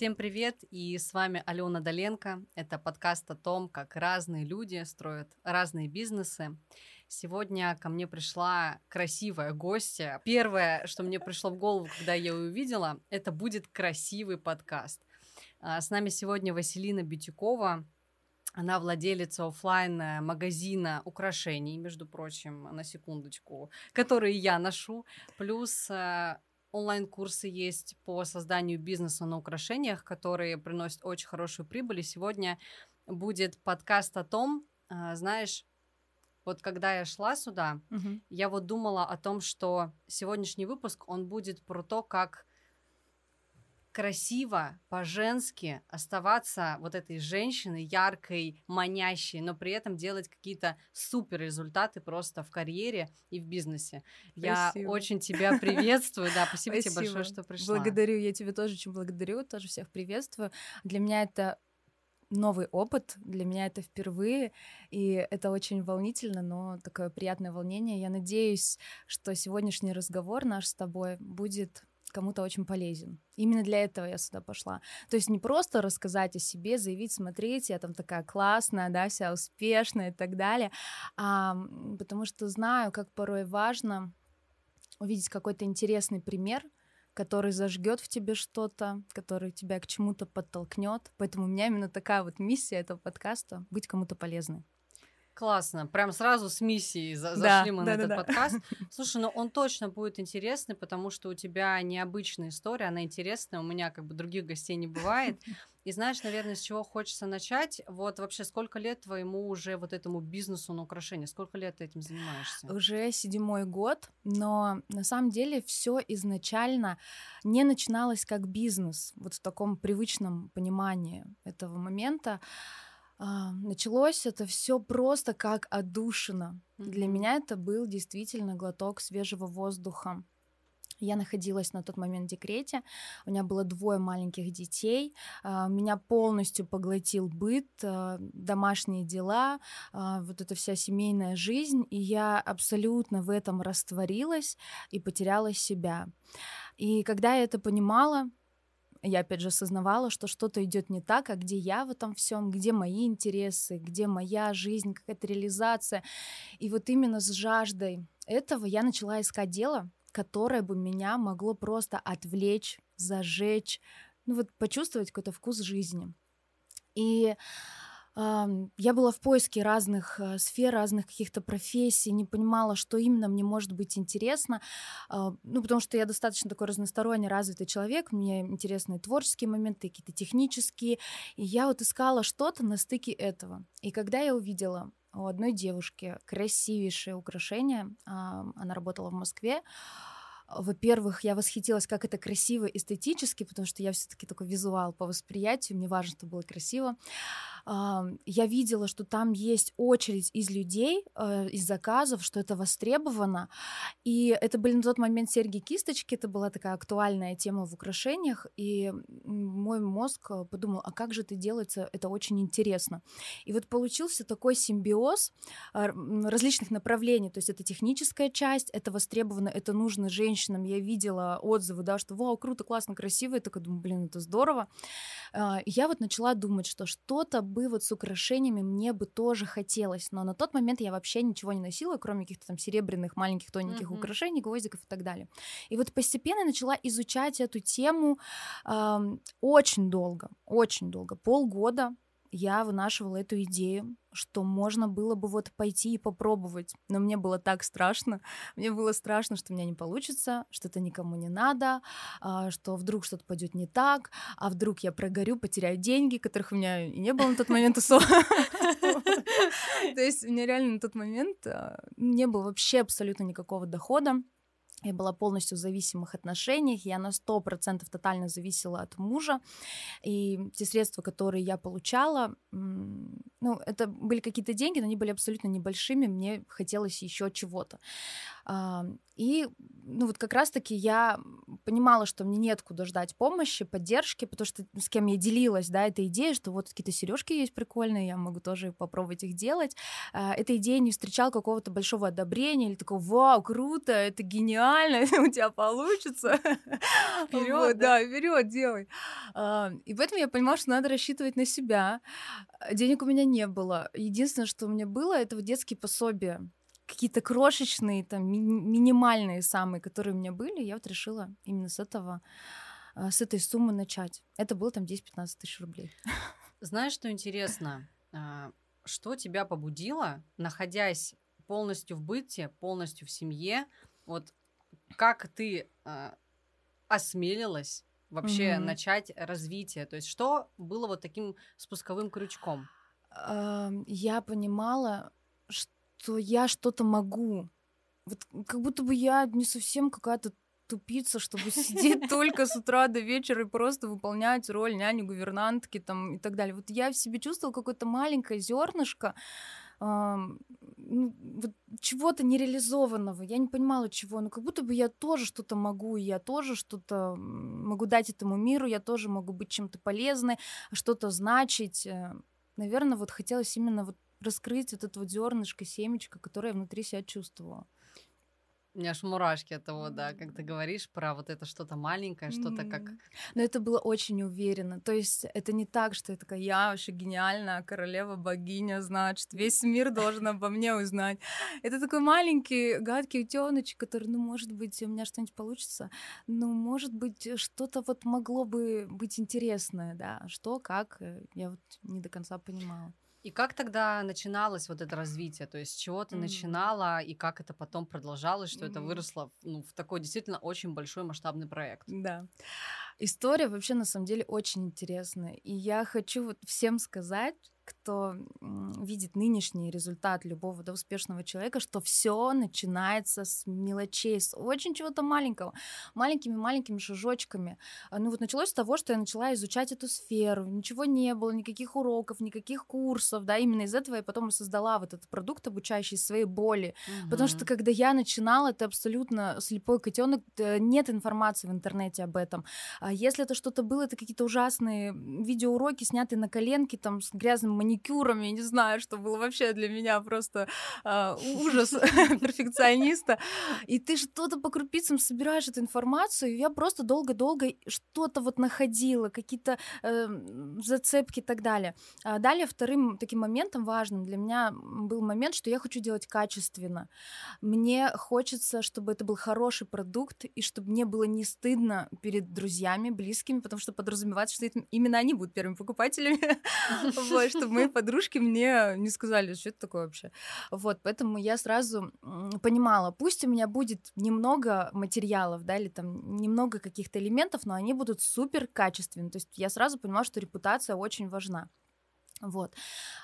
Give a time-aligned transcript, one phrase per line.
[0.00, 2.42] Всем привет, и с вами Алена Доленко.
[2.54, 6.56] Это подкаст о том, как разные люди строят разные бизнесы.
[7.06, 10.22] Сегодня ко мне пришла красивая гостья.
[10.24, 15.02] Первое, что мне пришло в голову, когда я ее увидела, это будет красивый подкаст.
[15.60, 17.84] А, с нами сегодня Василина Битюкова.
[18.54, 25.04] Она владелица офлайн магазина украшений, между прочим, на секундочку, которые я ношу.
[25.36, 26.40] Плюс а,
[26.72, 32.00] онлайн-курсы есть по созданию бизнеса на украшениях, которые приносят очень хорошую прибыль.
[32.00, 32.58] И сегодня
[33.06, 35.66] будет подкаст о том, а, знаешь,
[36.44, 38.20] вот когда я шла сюда, угу.
[38.30, 42.46] я вот думала о том, что сегодняшний выпуск, он будет про то, как
[43.92, 52.00] красиво, по-женски оставаться вот этой женщиной, яркой, манящей, но при этом делать какие-то супер результаты
[52.00, 54.02] просто в карьере и в бизнесе.
[54.32, 54.46] Спасибо.
[54.46, 57.76] Я очень тебя приветствую, да, спасибо, спасибо тебе большое, что пришла.
[57.76, 60.50] Благодарю, я тебе тоже очень благодарю, тоже всех приветствую.
[60.84, 61.58] Для меня это
[62.30, 64.52] новый опыт, для меня это впервые,
[64.90, 68.00] и это очень волнительно, но такое приятное волнение.
[68.00, 73.18] Я надеюсь, что сегодняшний разговор наш с тобой будет кому-то очень полезен.
[73.36, 74.80] Именно для этого я сюда пошла.
[75.08, 79.32] То есть не просто рассказать о себе, заявить, смотрите, я там такая классная, да, вся
[79.32, 80.70] успешная и так далее,
[81.16, 81.56] а,
[81.98, 84.12] потому что знаю, как порой важно
[84.98, 86.62] увидеть какой-то интересный пример,
[87.14, 91.10] который зажгет в тебе что-то, который тебя к чему-то подтолкнет.
[91.16, 94.64] Поэтому у меня именно такая вот миссия этого подкаста— быть кому-то полезной.
[95.40, 95.86] Классно.
[95.86, 98.16] Прям сразу с миссией за зашли да, мы да, на да, этот да.
[98.16, 98.56] подкаст.
[98.90, 103.62] Слушай, ну он точно будет интересный, потому что у тебя необычная история, она интересная, у
[103.62, 105.40] меня как бы других гостей не бывает.
[105.84, 107.80] И знаешь, наверное, с чего хочется начать?
[107.88, 111.26] Вот вообще сколько лет твоему уже вот этому бизнесу на украшение?
[111.26, 112.70] Сколько лет ты этим занимаешься?
[112.70, 116.98] Уже седьмой год, но на самом деле все изначально
[117.44, 122.40] не начиналось как бизнес, вот в таком привычном понимании этого момента.
[123.22, 126.58] А, началось это все просто как отдушина.
[126.78, 126.84] Mm-hmm.
[126.90, 130.24] Для меня это был действительно глоток свежего воздуха.
[131.00, 132.82] Я находилась на тот момент в декрете,
[133.26, 139.60] у меня было двое маленьких детей, а, меня полностью поглотил быт, а, домашние дела,
[139.92, 144.56] вот эта вся семейная жизнь, и я абсолютно в этом растворилась
[144.90, 146.08] и потеряла себя.
[146.76, 148.30] И когда я это понимала,
[149.02, 152.50] я опять же осознавала, что что-то идет не так, а где я в этом всем,
[152.50, 156.02] где мои интересы, где моя жизнь, какая-то реализация.
[156.58, 161.98] И вот именно с жаждой этого я начала искать дело, которое бы меня могло просто
[161.98, 163.80] отвлечь, зажечь,
[164.26, 166.12] ну вот почувствовать какой-то вкус жизни.
[166.94, 167.34] И
[168.76, 173.44] я была в поиске разных э, сфер, разных каких-то профессий, не понимала, что именно мне
[173.44, 174.60] может быть интересно,
[175.08, 180.12] а, ну, потому что я достаточно такой разносторонне развитый человек, мне интересны творческие моменты, какие-то
[180.12, 180.98] технические,
[181.36, 183.64] и я вот искала что-то на стыке этого.
[183.80, 189.62] И когда я увидела у одной девушки красивейшее украшение, она работала в Москве,
[190.50, 195.78] во-первых, я восхитилась, как это красиво эстетически, потому что я все-таки такой визуал по восприятию,
[195.78, 196.96] мне важно, чтобы было красиво
[197.66, 203.48] я видела, что там есть очередь из людей, э, из заказов, что это востребовано.
[204.04, 208.46] И это были на тот момент серьги-кисточки, это была такая актуальная тема в украшениях.
[208.56, 208.92] И
[209.24, 213.02] мой мозг э, подумал, а как же это делается, это очень интересно.
[213.44, 215.32] И вот получился такой симбиоз
[215.74, 215.86] э,
[216.24, 217.30] различных направлений.
[217.30, 220.64] То есть это техническая часть, это востребовано, это нужно женщинам.
[220.64, 223.34] Я видела отзывы, да, что вау, круто, классно, красиво.
[223.34, 224.68] Я такая думаю, блин, это здорово.
[225.34, 230.12] И я вот начала думать, что что-то бы вот с украшениями мне бы тоже хотелось,
[230.12, 233.90] но на тот момент я вообще ничего не носила, кроме каких-то там серебряных маленьких тоненьких
[233.90, 233.98] uh-huh.
[233.98, 235.28] украшений, гвоздиков и так далее.
[235.68, 238.18] И вот постепенно начала изучать эту тему
[238.64, 238.98] э,
[239.40, 241.94] очень долго, очень долго, полгода
[242.30, 246.74] я вынашивала эту идею, что можно было бы вот пойти и попробовать.
[246.88, 248.20] Но мне было так страшно.
[248.56, 251.80] Мне было страшно, что у меня не получится, что это никому не надо,
[252.20, 256.56] а, что вдруг что-то пойдет не так, а вдруг я прогорю, потеряю деньги, которых у
[256.56, 257.76] меня и не было на тот момент.
[257.76, 258.00] То
[260.00, 264.22] есть у меня реально на тот момент а, не было вообще абсолютно никакого дохода.
[264.82, 269.40] Я была полностью в зависимых отношениях, я на сто процентов тотально зависела от мужа,
[270.02, 275.48] и те средства, которые я получала, ну, это были какие-то деньги, но они были абсолютно
[275.48, 277.78] небольшими, мне хотелось еще чего-то.
[279.16, 279.46] И
[279.84, 281.18] ну вот как раз-таки я
[281.64, 285.86] понимала, что мне нет куда ждать помощи, поддержки, потому что с кем я делилась, да,
[285.86, 289.76] эта идея, что вот какие-то сережки есть прикольные, я могу тоже попробовать их делать.
[290.12, 295.30] А, эта идея не встречала какого-то большого одобрения или такого, вау, круто, это гениально, у
[295.30, 296.38] тебя получится.
[297.26, 298.88] Вперед, да, вперед, делай.
[299.34, 302.00] А, и поэтому я понимала, что надо рассчитывать на себя.
[302.72, 303.90] Денег у меня не было.
[303.94, 306.40] Единственное, что у меня было, это вот детские пособия
[306.90, 311.78] какие-то крошечные, там, ми- минимальные самые, которые у меня были, я вот решила именно с
[311.78, 312.20] этого,
[312.94, 314.22] а, с этой суммы начать.
[314.36, 315.92] Это было там 10-15 тысяч рублей.
[316.60, 317.88] Знаешь, что интересно?
[318.12, 318.50] А,
[318.84, 321.14] что тебя побудило, находясь
[321.46, 323.66] полностью в быте, полностью в семье,
[324.06, 324.34] вот
[324.96, 326.10] как ты э,
[326.88, 328.58] осмелилась вообще mm-hmm.
[328.58, 329.86] начать развитие?
[329.86, 332.68] То есть что было вот таким спусковым крючком?
[333.86, 335.12] Я понимала,
[336.00, 337.48] что я что-то могу.
[338.06, 340.32] Вот как будто бы я не совсем какая-то
[340.66, 346.16] тупица, чтобы сидеть только с утра до вечера и просто выполнять роль няни, гувернантки там
[346.16, 346.54] и так далее.
[346.54, 349.14] Вот я в себе чувствовала какое-то маленькое зернышко
[349.80, 350.16] э,
[350.76, 353.22] ну, вот чего-то нереализованного.
[353.22, 357.14] Я не понимала чего, но как будто бы я тоже что-то могу, я тоже что-то
[357.16, 360.38] могу дать этому миру, я тоже могу быть чем-то полезной,
[360.72, 361.86] что-то значить.
[361.86, 362.14] Э,
[362.56, 367.02] Наверное, вот хотелось именно вот раскрыть вот это вот зернышко, семечко, которое я внутри себя
[367.02, 367.66] чувствовала.
[368.72, 372.30] У меня аж мурашки от того, да, как ты говоришь про вот это что-то маленькое,
[372.30, 372.82] что-то как...
[373.34, 374.80] Но это было очень уверенно.
[374.80, 379.64] То есть это не так, что я такая, я вообще гениальная королева, богиня, значит, весь
[379.64, 381.18] мир должен обо мне узнать.
[381.62, 385.90] Это такой маленький, гадкий утёночек, который, ну, может быть, у меня что-нибудь получится,
[386.28, 391.60] ну, может быть, что-то вот могло бы быть интересное, да, что, как, э, я вот
[391.82, 392.92] не до конца понимала.
[393.22, 395.46] И как тогда начиналось вот это развитие?
[395.46, 396.20] То есть с чего ты mm-hmm.
[396.20, 398.70] начинала и как это потом продолжалось, что mm-hmm.
[398.70, 401.84] это выросло ну, в такой действительно очень большой масштабный проект?
[401.86, 402.26] Да.
[403.00, 405.34] История вообще на самом деле очень интересная.
[405.34, 407.34] И я хочу вот всем сказать,
[407.70, 414.74] кто видит нынешний результат любого да, успешного человека, что все начинается с мелочей, с очень
[414.74, 415.52] чего-то маленького,
[415.94, 417.58] маленькими-маленькими шажочками.
[417.90, 421.30] А, ну вот началось с того, что я начала изучать эту сферу, ничего не было,
[421.30, 425.96] никаких уроков, никаких курсов, да, именно из этого я потом создала вот этот продукт, обучающий
[425.96, 427.10] своей боли, угу.
[427.10, 432.44] потому что когда я начинала, это абсолютно слепой котенок, нет информации в интернете об этом.
[432.90, 437.52] А если это что-то было, это какие-то ужасные видеоуроки, снятые на коленке, там, с грязным
[437.52, 440.48] маникюром, я не знаю, что было вообще для меня просто
[440.84, 441.70] э, ужас
[442.20, 443.20] перфекциониста.
[443.68, 449.08] И ты что-то по крупицам собираешь эту информацию, и я просто долго-долго что-то вот находила,
[449.08, 450.08] какие-то э,
[450.58, 451.76] зацепки и так далее.
[452.02, 456.88] А далее вторым таким моментом важным для меня был момент, что я хочу делать качественно.
[457.40, 462.79] Мне хочется, чтобы это был хороший продукт, и чтобы мне было не стыдно перед друзьями,
[462.88, 466.18] близкими, потому что подразумевается, что именно они будут первыми покупателями,
[467.28, 470.10] чтобы мои подружки мне не сказали, что это такое вообще.
[470.50, 471.92] Вот, поэтому я сразу
[472.42, 477.74] понимала, пусть у меня будет немного материалов, да, или там немного каких-то элементов, но они
[477.74, 479.10] будут супер качественные.
[479.10, 481.50] То есть я сразу понимала, что репутация очень важна.
[482.20, 482.54] Вот.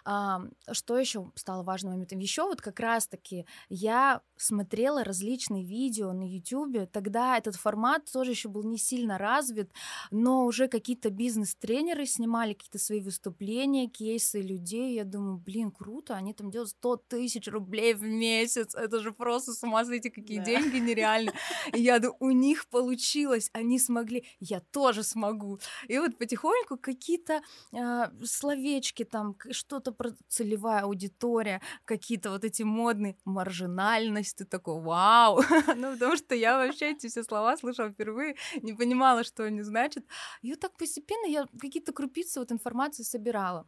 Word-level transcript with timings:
А, 0.04 0.42
что 0.72 0.98
еще 0.98 1.30
стало 1.34 1.62
важным 1.62 1.92
моментом? 1.92 2.18
Еще 2.18 2.42
вот 2.42 2.60
как 2.60 2.80
раз-таки 2.80 3.46
я 3.68 4.20
смотрела 4.36 5.04
различные 5.04 5.64
видео 5.64 6.12
на 6.12 6.22
YouTube. 6.22 6.90
Тогда 6.92 7.38
этот 7.38 7.56
формат 7.56 8.10
тоже 8.12 8.32
еще 8.32 8.48
был 8.48 8.62
не 8.64 8.76
сильно 8.76 9.16
развит, 9.16 9.70
но 10.10 10.44
уже 10.44 10.68
какие-то 10.68 11.10
бизнес-тренеры 11.10 12.04
снимали 12.06 12.52
какие-то 12.52 12.78
свои 12.78 13.00
выступления, 13.00 13.88
кейсы 13.88 14.42
людей. 14.42 14.94
Я 14.94 15.04
думаю, 15.04 15.38
блин, 15.38 15.70
круто, 15.70 16.14
они 16.14 16.34
там 16.34 16.50
делают 16.50 16.70
100 16.70 16.96
тысяч 17.08 17.48
рублей 17.48 17.94
в 17.94 18.02
месяц. 18.02 18.74
Это 18.74 19.00
же 19.00 19.12
просто 19.12 19.52
с 19.52 19.62
ума 19.62 19.84
сойти, 19.84 20.10
какие 20.10 20.38
да. 20.38 20.44
деньги 20.44 20.76
нереально. 20.76 21.32
И 21.72 21.80
я 21.80 21.98
думаю, 21.98 22.16
у 22.20 22.30
них 22.30 22.68
получилось, 22.68 23.48
они 23.54 23.78
смогли, 23.78 24.24
я 24.40 24.60
тоже 24.60 25.02
смогу. 25.02 25.58
И 25.88 25.98
вот 25.98 26.18
потихоньку 26.18 26.76
какие-то 26.76 27.40
э, 27.72 28.04
словечки 28.24 29.05
там 29.06 29.36
что-то 29.50 29.92
про 29.92 30.10
целевая 30.28 30.82
аудитория, 30.82 31.60
какие-то 31.84 32.30
вот 32.30 32.44
эти 32.44 32.62
модные 32.62 33.16
маржинальность, 33.24 34.36
ты 34.38 34.44
такой, 34.44 34.80
вау, 34.80 35.40
ну 35.76 35.92
потому 35.92 36.16
что 36.16 36.34
я 36.34 36.58
вообще 36.58 36.92
эти 36.92 37.08
все 37.08 37.22
слова 37.24 37.56
слышала 37.56 37.90
впервые, 37.90 38.36
не 38.62 38.72
понимала, 38.74 39.24
что 39.24 39.44
они 39.44 39.62
значат. 39.62 40.04
И 40.42 40.50
вот 40.50 40.60
так 40.60 40.76
постепенно 40.76 41.26
я 41.26 41.46
какие-то 41.60 41.92
крупицы 41.92 42.40
вот 42.40 42.52
информации 42.52 43.02
собирала. 43.02 43.66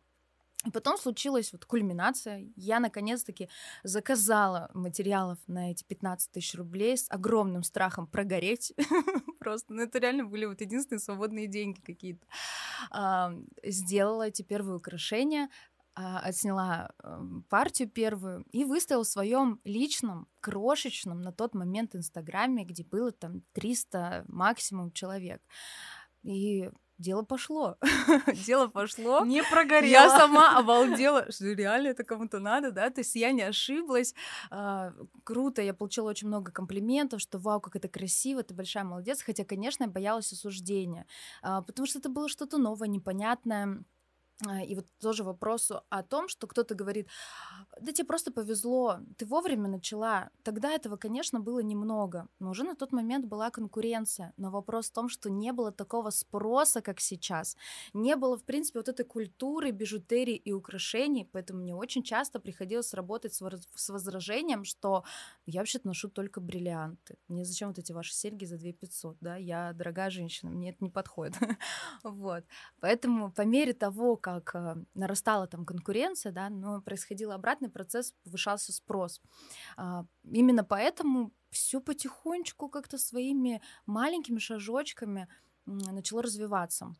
И 0.66 0.70
потом 0.70 0.98
случилась 0.98 1.52
вот 1.52 1.64
кульминация. 1.64 2.48
Я 2.56 2.80
наконец-таки 2.80 3.48
заказала 3.84 4.70
материалов 4.74 5.38
на 5.46 5.70
эти 5.70 5.84
15 5.84 6.32
тысяч 6.32 6.54
рублей 6.56 6.96
с 6.96 7.06
огромным 7.10 7.62
страхом 7.62 8.08
прогореть. 8.08 8.72
Просто, 9.38 9.72
ну 9.72 9.82
это 9.82 9.98
реально 10.00 10.24
были 10.24 10.46
вот 10.46 10.60
единственные 10.60 11.00
свободные 11.00 11.46
деньги 11.46 11.80
какие-то. 11.80 12.26
А, 12.90 13.32
сделала 13.62 14.26
эти 14.26 14.42
первые 14.42 14.76
украшения, 14.76 15.48
а, 15.94 16.18
отсняла 16.20 16.92
эм, 17.04 17.44
партию 17.48 17.88
первую 17.88 18.44
и 18.50 18.64
выставила 18.64 19.04
в 19.04 19.08
своем 19.08 19.60
личном, 19.62 20.26
крошечном 20.40 21.22
на 21.22 21.32
тот 21.32 21.54
момент 21.54 21.94
инстаграме, 21.94 22.64
где 22.64 22.82
было 22.82 23.12
там 23.12 23.42
300 23.52 24.24
максимум 24.26 24.90
человек. 24.90 25.40
И 26.24 26.68
дело 26.98 27.22
пошло. 27.22 27.76
дело 28.46 28.68
пошло. 28.68 29.24
Не 29.24 29.42
прогорело. 29.42 29.90
Я 29.90 30.10
сама 30.10 30.58
обалдела, 30.58 31.30
что 31.30 31.46
реально 31.46 31.88
это 31.88 32.04
кому-то 32.04 32.40
надо, 32.40 32.70
да, 32.70 32.90
то 32.90 33.00
есть 33.00 33.14
я 33.14 33.32
не 33.32 33.42
ошиблась. 33.42 34.14
А, 34.50 34.92
круто, 35.24 35.62
я 35.62 35.74
получила 35.74 36.10
очень 36.10 36.28
много 36.28 36.52
комплиментов, 36.52 37.20
что 37.20 37.38
вау, 37.38 37.60
как 37.60 37.76
это 37.76 37.88
красиво, 37.88 38.42
ты 38.42 38.54
большая 38.54 38.84
молодец, 38.84 39.22
хотя, 39.22 39.44
конечно, 39.44 39.84
я 39.84 39.90
боялась 39.90 40.32
осуждения, 40.32 41.06
а, 41.42 41.62
потому 41.62 41.86
что 41.86 41.98
это 41.98 42.08
было 42.08 42.28
что-то 42.28 42.58
новое, 42.58 42.88
непонятное, 42.88 43.84
и 44.64 44.74
вот 44.76 44.86
тоже 45.00 45.24
вопросу 45.24 45.82
о 45.88 46.02
том, 46.04 46.28
что 46.28 46.46
кто-то 46.46 46.76
говорит, 46.76 47.08
да 47.80 47.92
тебе 47.92 48.06
просто 48.06 48.30
повезло, 48.30 49.00
ты 49.16 49.26
вовремя 49.26 49.68
начала. 49.68 50.30
Тогда 50.44 50.70
этого, 50.70 50.96
конечно, 50.96 51.40
было 51.40 51.58
немного, 51.58 52.28
но 52.38 52.50
уже 52.50 52.62
на 52.62 52.76
тот 52.76 52.92
момент 52.92 53.26
была 53.26 53.50
конкуренция. 53.50 54.32
Но 54.36 54.50
вопрос 54.50 54.90
в 54.90 54.92
том, 54.92 55.08
что 55.08 55.28
не 55.28 55.52
было 55.52 55.72
такого 55.72 56.10
спроса, 56.10 56.82
как 56.82 57.00
сейчас. 57.00 57.56
Не 57.92 58.14
было, 58.14 58.38
в 58.38 58.44
принципе, 58.44 58.78
вот 58.78 58.88
этой 58.88 59.04
культуры, 59.04 59.72
бижутерии 59.72 60.36
и 60.36 60.52
украшений, 60.52 61.28
поэтому 61.32 61.60
мне 61.60 61.74
очень 61.74 62.04
часто 62.04 62.38
приходилось 62.38 62.94
работать 62.94 63.34
с 63.34 63.88
возражением, 63.88 64.62
что 64.62 65.02
я 65.46 65.60
вообще-то 65.60 65.88
ношу 65.88 66.08
только 66.08 66.40
бриллианты. 66.40 67.16
Мне 67.26 67.44
зачем 67.44 67.68
вот 67.68 67.78
эти 67.78 67.90
ваши 67.90 68.14
серьги 68.14 68.44
за 68.44 68.56
2 68.56 68.72
500, 68.72 69.16
да? 69.20 69.36
Я 69.36 69.72
дорогая 69.72 70.10
женщина, 70.10 70.50
мне 70.50 70.70
это 70.70 70.78
не 70.80 70.90
подходит. 70.90 71.34
вот. 72.04 72.44
Поэтому 72.80 73.32
по 73.32 73.42
мере 73.42 73.72
того, 73.72 74.16
как 74.34 74.54
э, 74.54 74.76
нарастала 74.94 75.46
там 75.46 75.64
конкуренция, 75.64 76.32
да, 76.32 76.50
но 76.50 76.80
происходил 76.80 77.32
обратный 77.32 77.68
процесс, 77.68 78.14
повышался 78.24 78.72
спрос. 78.72 79.20
А, 79.76 80.04
именно 80.24 80.64
поэтому 80.64 81.32
все 81.50 81.80
потихонечку 81.80 82.68
как-то 82.68 82.98
своими 82.98 83.60
маленькими 83.86 84.38
шажочками 84.38 85.28
начало 85.66 86.22
развиваться. 86.22 86.94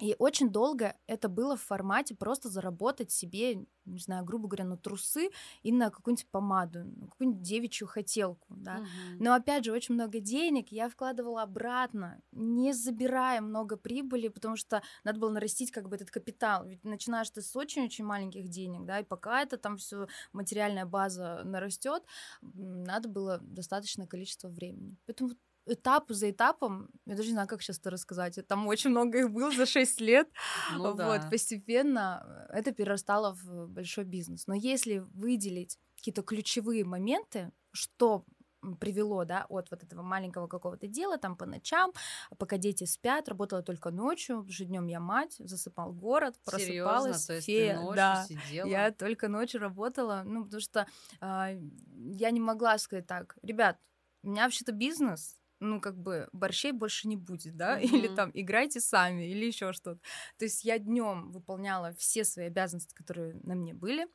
И 0.00 0.16
очень 0.18 0.50
долго 0.50 0.96
это 1.06 1.28
было 1.28 1.56
в 1.56 1.62
формате 1.62 2.16
просто 2.16 2.48
заработать 2.48 3.12
себе, 3.12 3.64
не 3.84 3.98
знаю, 4.00 4.24
грубо 4.24 4.48
говоря, 4.48 4.64
на 4.64 4.76
трусы 4.76 5.30
и 5.62 5.70
на 5.70 5.90
какую-нибудь 5.90 6.26
помаду, 6.30 6.84
на 6.84 7.06
какую-нибудь 7.06 7.42
девичью 7.42 7.86
хотелку, 7.86 8.54
да. 8.56 8.78
Угу. 8.78 9.22
Но 9.22 9.34
опять 9.34 9.64
же, 9.64 9.72
очень 9.72 9.94
много 9.94 10.18
денег 10.18 10.72
я 10.72 10.88
вкладывала 10.88 11.42
обратно, 11.42 12.20
не 12.32 12.72
забирая 12.72 13.40
много 13.40 13.76
прибыли, 13.76 14.28
потому 14.28 14.56
что 14.56 14.82
надо 15.04 15.20
было 15.20 15.30
нарастить 15.30 15.70
как 15.70 15.88
бы 15.88 15.94
этот 15.94 16.10
капитал. 16.10 16.66
Ведь 16.66 16.82
начинаешь 16.82 17.30
ты 17.30 17.40
с 17.40 17.54
очень-очень 17.54 18.04
маленьких 18.04 18.48
денег, 18.48 18.84
да, 18.86 18.98
и 18.98 19.04
пока 19.04 19.42
это 19.42 19.58
там 19.58 19.76
все 19.76 20.08
материальная 20.32 20.86
база 20.86 21.42
нарастет, 21.44 22.02
надо 22.42 23.08
было 23.08 23.38
достаточное 23.42 24.08
количество 24.08 24.48
времени. 24.48 24.96
Поэтому 25.06 25.30
этап 25.66 26.10
за 26.10 26.30
этапом, 26.30 26.90
я 27.06 27.16
даже 27.16 27.28
не 27.28 27.34
знаю, 27.34 27.48
как 27.48 27.62
сейчас 27.62 27.78
это 27.78 27.90
рассказать, 27.90 28.38
там 28.46 28.66
очень 28.66 28.90
много 28.90 29.18
их 29.18 29.30
было 29.30 29.50
за 29.50 29.66
6 29.66 30.00
лет, 30.00 30.28
ну, 30.72 30.92
вот, 30.92 30.96
да. 30.96 31.28
постепенно 31.30 32.46
это 32.52 32.72
перерастало 32.72 33.34
в 33.34 33.68
большой 33.68 34.04
бизнес. 34.04 34.46
Но 34.46 34.54
если 34.54 34.98
выделить 34.98 35.78
какие-то 35.96 36.22
ключевые 36.22 36.84
моменты, 36.84 37.52
что 37.72 38.24
привело, 38.80 39.24
да, 39.24 39.46
от 39.48 39.70
вот 39.70 39.82
этого 39.82 40.02
маленького 40.02 40.46
какого-то 40.46 40.86
дела, 40.86 41.18
там 41.18 41.36
по 41.36 41.46
ночам, 41.46 41.92
пока 42.38 42.56
дети 42.56 42.84
спят, 42.84 43.28
работала 43.28 43.62
только 43.62 43.90
ночью, 43.90 44.38
потому 44.38 44.52
что 44.52 44.64
днем 44.64 44.86
я 44.86 45.00
мать, 45.00 45.36
засыпал 45.38 45.92
город, 45.92 46.34
просыпалась. 46.44 47.24
Серьезно? 47.24 47.26
То 47.26 47.34
есть 47.34 47.46
фея, 47.46 47.74
ты 47.74 47.80
ночью 47.80 47.96
да, 47.96 48.24
сидела? 48.26 48.66
я 48.66 48.90
только 48.92 49.28
ночью 49.28 49.60
работала, 49.60 50.22
ну, 50.24 50.44
потому 50.44 50.60
что 50.60 50.86
э, 51.20 51.60
я 52.10 52.30
не 52.30 52.40
могла 52.40 52.78
сказать 52.78 53.06
так, 53.06 53.36
ребят, 53.42 53.78
у 54.22 54.30
меня 54.30 54.44
вообще-то 54.44 54.72
бизнес, 54.72 55.36
ну, 55.60 55.80
как 55.80 55.96
бы 55.96 56.28
борщей 56.32 56.72
больше 56.72 57.08
не 57.08 57.16
будет, 57.16 57.56
да, 57.56 57.80
mm-hmm. 57.80 57.84
или 57.92 58.08
там 58.08 58.30
играйте 58.34 58.80
сами, 58.80 59.30
или 59.30 59.46
еще 59.46 59.72
что-то. 59.72 60.00
То 60.38 60.44
есть 60.44 60.64
я 60.64 60.78
днем 60.78 61.30
выполняла 61.32 61.92
все 61.94 62.24
свои 62.24 62.46
обязанности, 62.46 62.94
которые 62.94 63.34
на 63.42 63.54
мне 63.54 63.74
были, 63.74 64.06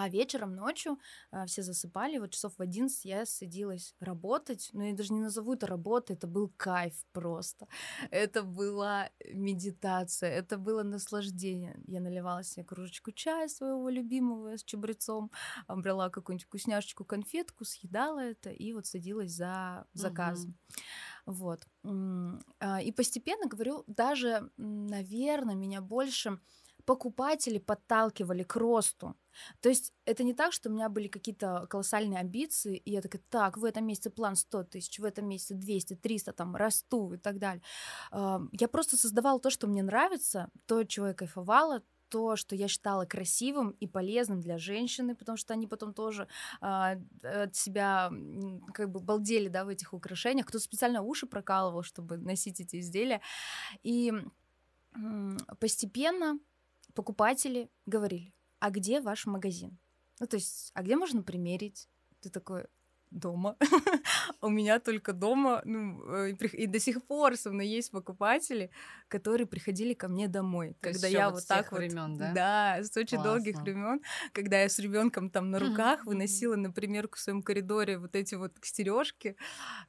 а 0.00 0.08
вечером, 0.08 0.54
ночью 0.54 0.98
э, 1.32 1.44
все 1.46 1.62
засыпали, 1.62 2.18
вот 2.18 2.30
часов 2.30 2.52
в 2.56 2.62
11 2.62 3.04
я 3.04 3.26
садилась 3.26 3.96
работать, 3.98 4.70
но 4.72 4.84
я 4.84 4.94
даже 4.94 5.12
не 5.12 5.20
назову 5.20 5.54
это 5.54 5.66
работой, 5.66 6.14
это 6.14 6.28
был 6.28 6.52
кайф 6.56 6.94
просто. 7.12 7.66
Это 8.10 8.42
была 8.42 9.10
медитация, 9.24 10.30
это 10.30 10.56
было 10.56 10.82
наслаждение. 10.82 11.80
Я 11.86 12.00
наливала 12.00 12.44
себе 12.44 12.64
кружечку 12.64 13.10
чая 13.12 13.48
своего 13.48 13.88
любимого 13.88 14.56
с 14.56 14.64
чабрецом, 14.64 15.30
брала 15.68 16.10
какую-нибудь 16.10 16.46
вкусняшечку, 16.46 17.04
конфетку, 17.04 17.64
съедала 17.64 18.20
это 18.20 18.50
и 18.50 18.72
вот 18.72 18.86
садилась 18.86 19.32
за 19.32 19.86
заказом. 19.94 20.56
Угу. 21.26 21.34
Вот. 21.34 21.66
А, 22.60 22.80
и 22.82 22.92
постепенно, 22.92 23.48
говорю, 23.48 23.84
даже, 23.86 24.50
наверное, 24.56 25.54
меня 25.54 25.80
больше 25.80 26.38
покупатели 26.88 27.58
подталкивали 27.58 28.44
к 28.44 28.56
росту. 28.56 29.14
То 29.60 29.68
есть 29.68 29.92
это 30.04 30.24
не 30.24 30.34
так, 30.34 30.52
что 30.52 30.68
у 30.68 30.72
меня 30.72 30.88
были 30.88 31.08
какие-то 31.08 31.66
колоссальные 31.68 32.20
амбиции, 32.20 32.76
и 32.76 32.92
я 32.92 33.02
такая, 33.02 33.22
так, 33.30 33.56
в 33.58 33.64
этом 33.64 33.86
месяце 33.86 34.10
план 34.10 34.36
100 34.36 34.64
тысяч, 34.64 34.98
в 34.98 35.04
этом 35.04 35.28
месяце 35.28 35.54
200, 35.54 35.96
300, 35.96 36.32
там, 36.32 36.56
расту 36.56 37.14
и 37.14 37.18
так 37.18 37.38
далее. 37.38 37.62
Я 38.12 38.68
просто 38.68 38.96
создавала 38.96 39.40
то, 39.40 39.50
что 39.50 39.66
мне 39.66 39.82
нравится, 39.82 40.50
то, 40.66 40.84
чего 40.84 41.08
я 41.08 41.14
кайфовала, 41.14 41.82
то, 42.08 42.36
что 42.36 42.56
я 42.56 42.68
считала 42.68 43.04
красивым 43.04 43.70
и 43.70 43.86
полезным 43.86 44.40
для 44.40 44.58
женщины, 44.58 45.14
потому 45.14 45.36
что 45.36 45.54
они 45.54 45.66
потом 45.66 45.92
тоже 45.92 46.26
а, 46.60 46.96
от 47.22 47.54
себя 47.54 48.10
как 48.72 48.90
бы 48.90 49.00
балдели, 49.00 49.48
да, 49.48 49.64
в 49.64 49.68
этих 49.68 49.92
украшениях. 49.92 50.46
Кто 50.46 50.58
специально 50.58 51.02
уши 51.02 51.26
прокалывал, 51.26 51.82
чтобы 51.82 52.16
носить 52.16 52.60
эти 52.60 52.80
изделия. 52.80 53.20
И 53.82 54.12
постепенно 55.60 56.38
покупатели 56.94 57.70
говорили, 57.86 58.32
а 58.60 58.70
где 58.70 59.00
ваш 59.00 59.26
магазин? 59.26 59.78
Ну, 60.20 60.26
то 60.26 60.36
есть, 60.36 60.70
а 60.74 60.82
где 60.82 60.96
можно 60.96 61.22
примерить? 61.22 61.88
Ты 62.20 62.30
такой, 62.30 62.66
дома. 63.10 63.56
У 64.40 64.48
меня 64.48 64.78
только 64.80 65.12
дома, 65.12 65.62
ну, 65.64 66.02
э, 66.14 66.32
и 66.32 66.66
до 66.66 66.78
сих 66.78 67.04
пор 67.04 67.36
со 67.36 67.50
мной 67.50 67.66
есть 67.66 67.90
покупатели, 67.90 68.70
которые 69.08 69.46
приходили 69.46 69.94
ко 69.94 70.08
мне 70.08 70.28
домой, 70.28 70.74
То 70.80 70.92
когда 70.92 71.08
я 71.08 71.30
вот 71.30 71.46
так 71.46 71.72
вот, 71.72 71.78
времен, 71.78 72.16
да? 72.18 72.32
Да, 72.32 72.82
с 72.82 72.96
очень 72.96 73.18
Классно. 73.18 73.32
долгих 73.32 73.62
времен, 73.62 74.00
когда 74.32 74.60
я 74.60 74.68
с 74.68 74.78
ребенком 74.78 75.30
там 75.30 75.50
на 75.50 75.58
руках 75.58 76.04
выносила, 76.04 76.56
например, 76.56 77.08
в 77.12 77.18
своем 77.18 77.42
коридоре 77.42 77.98
вот 77.98 78.14
эти 78.14 78.34
вот 78.34 78.52
стережки, 78.62 79.36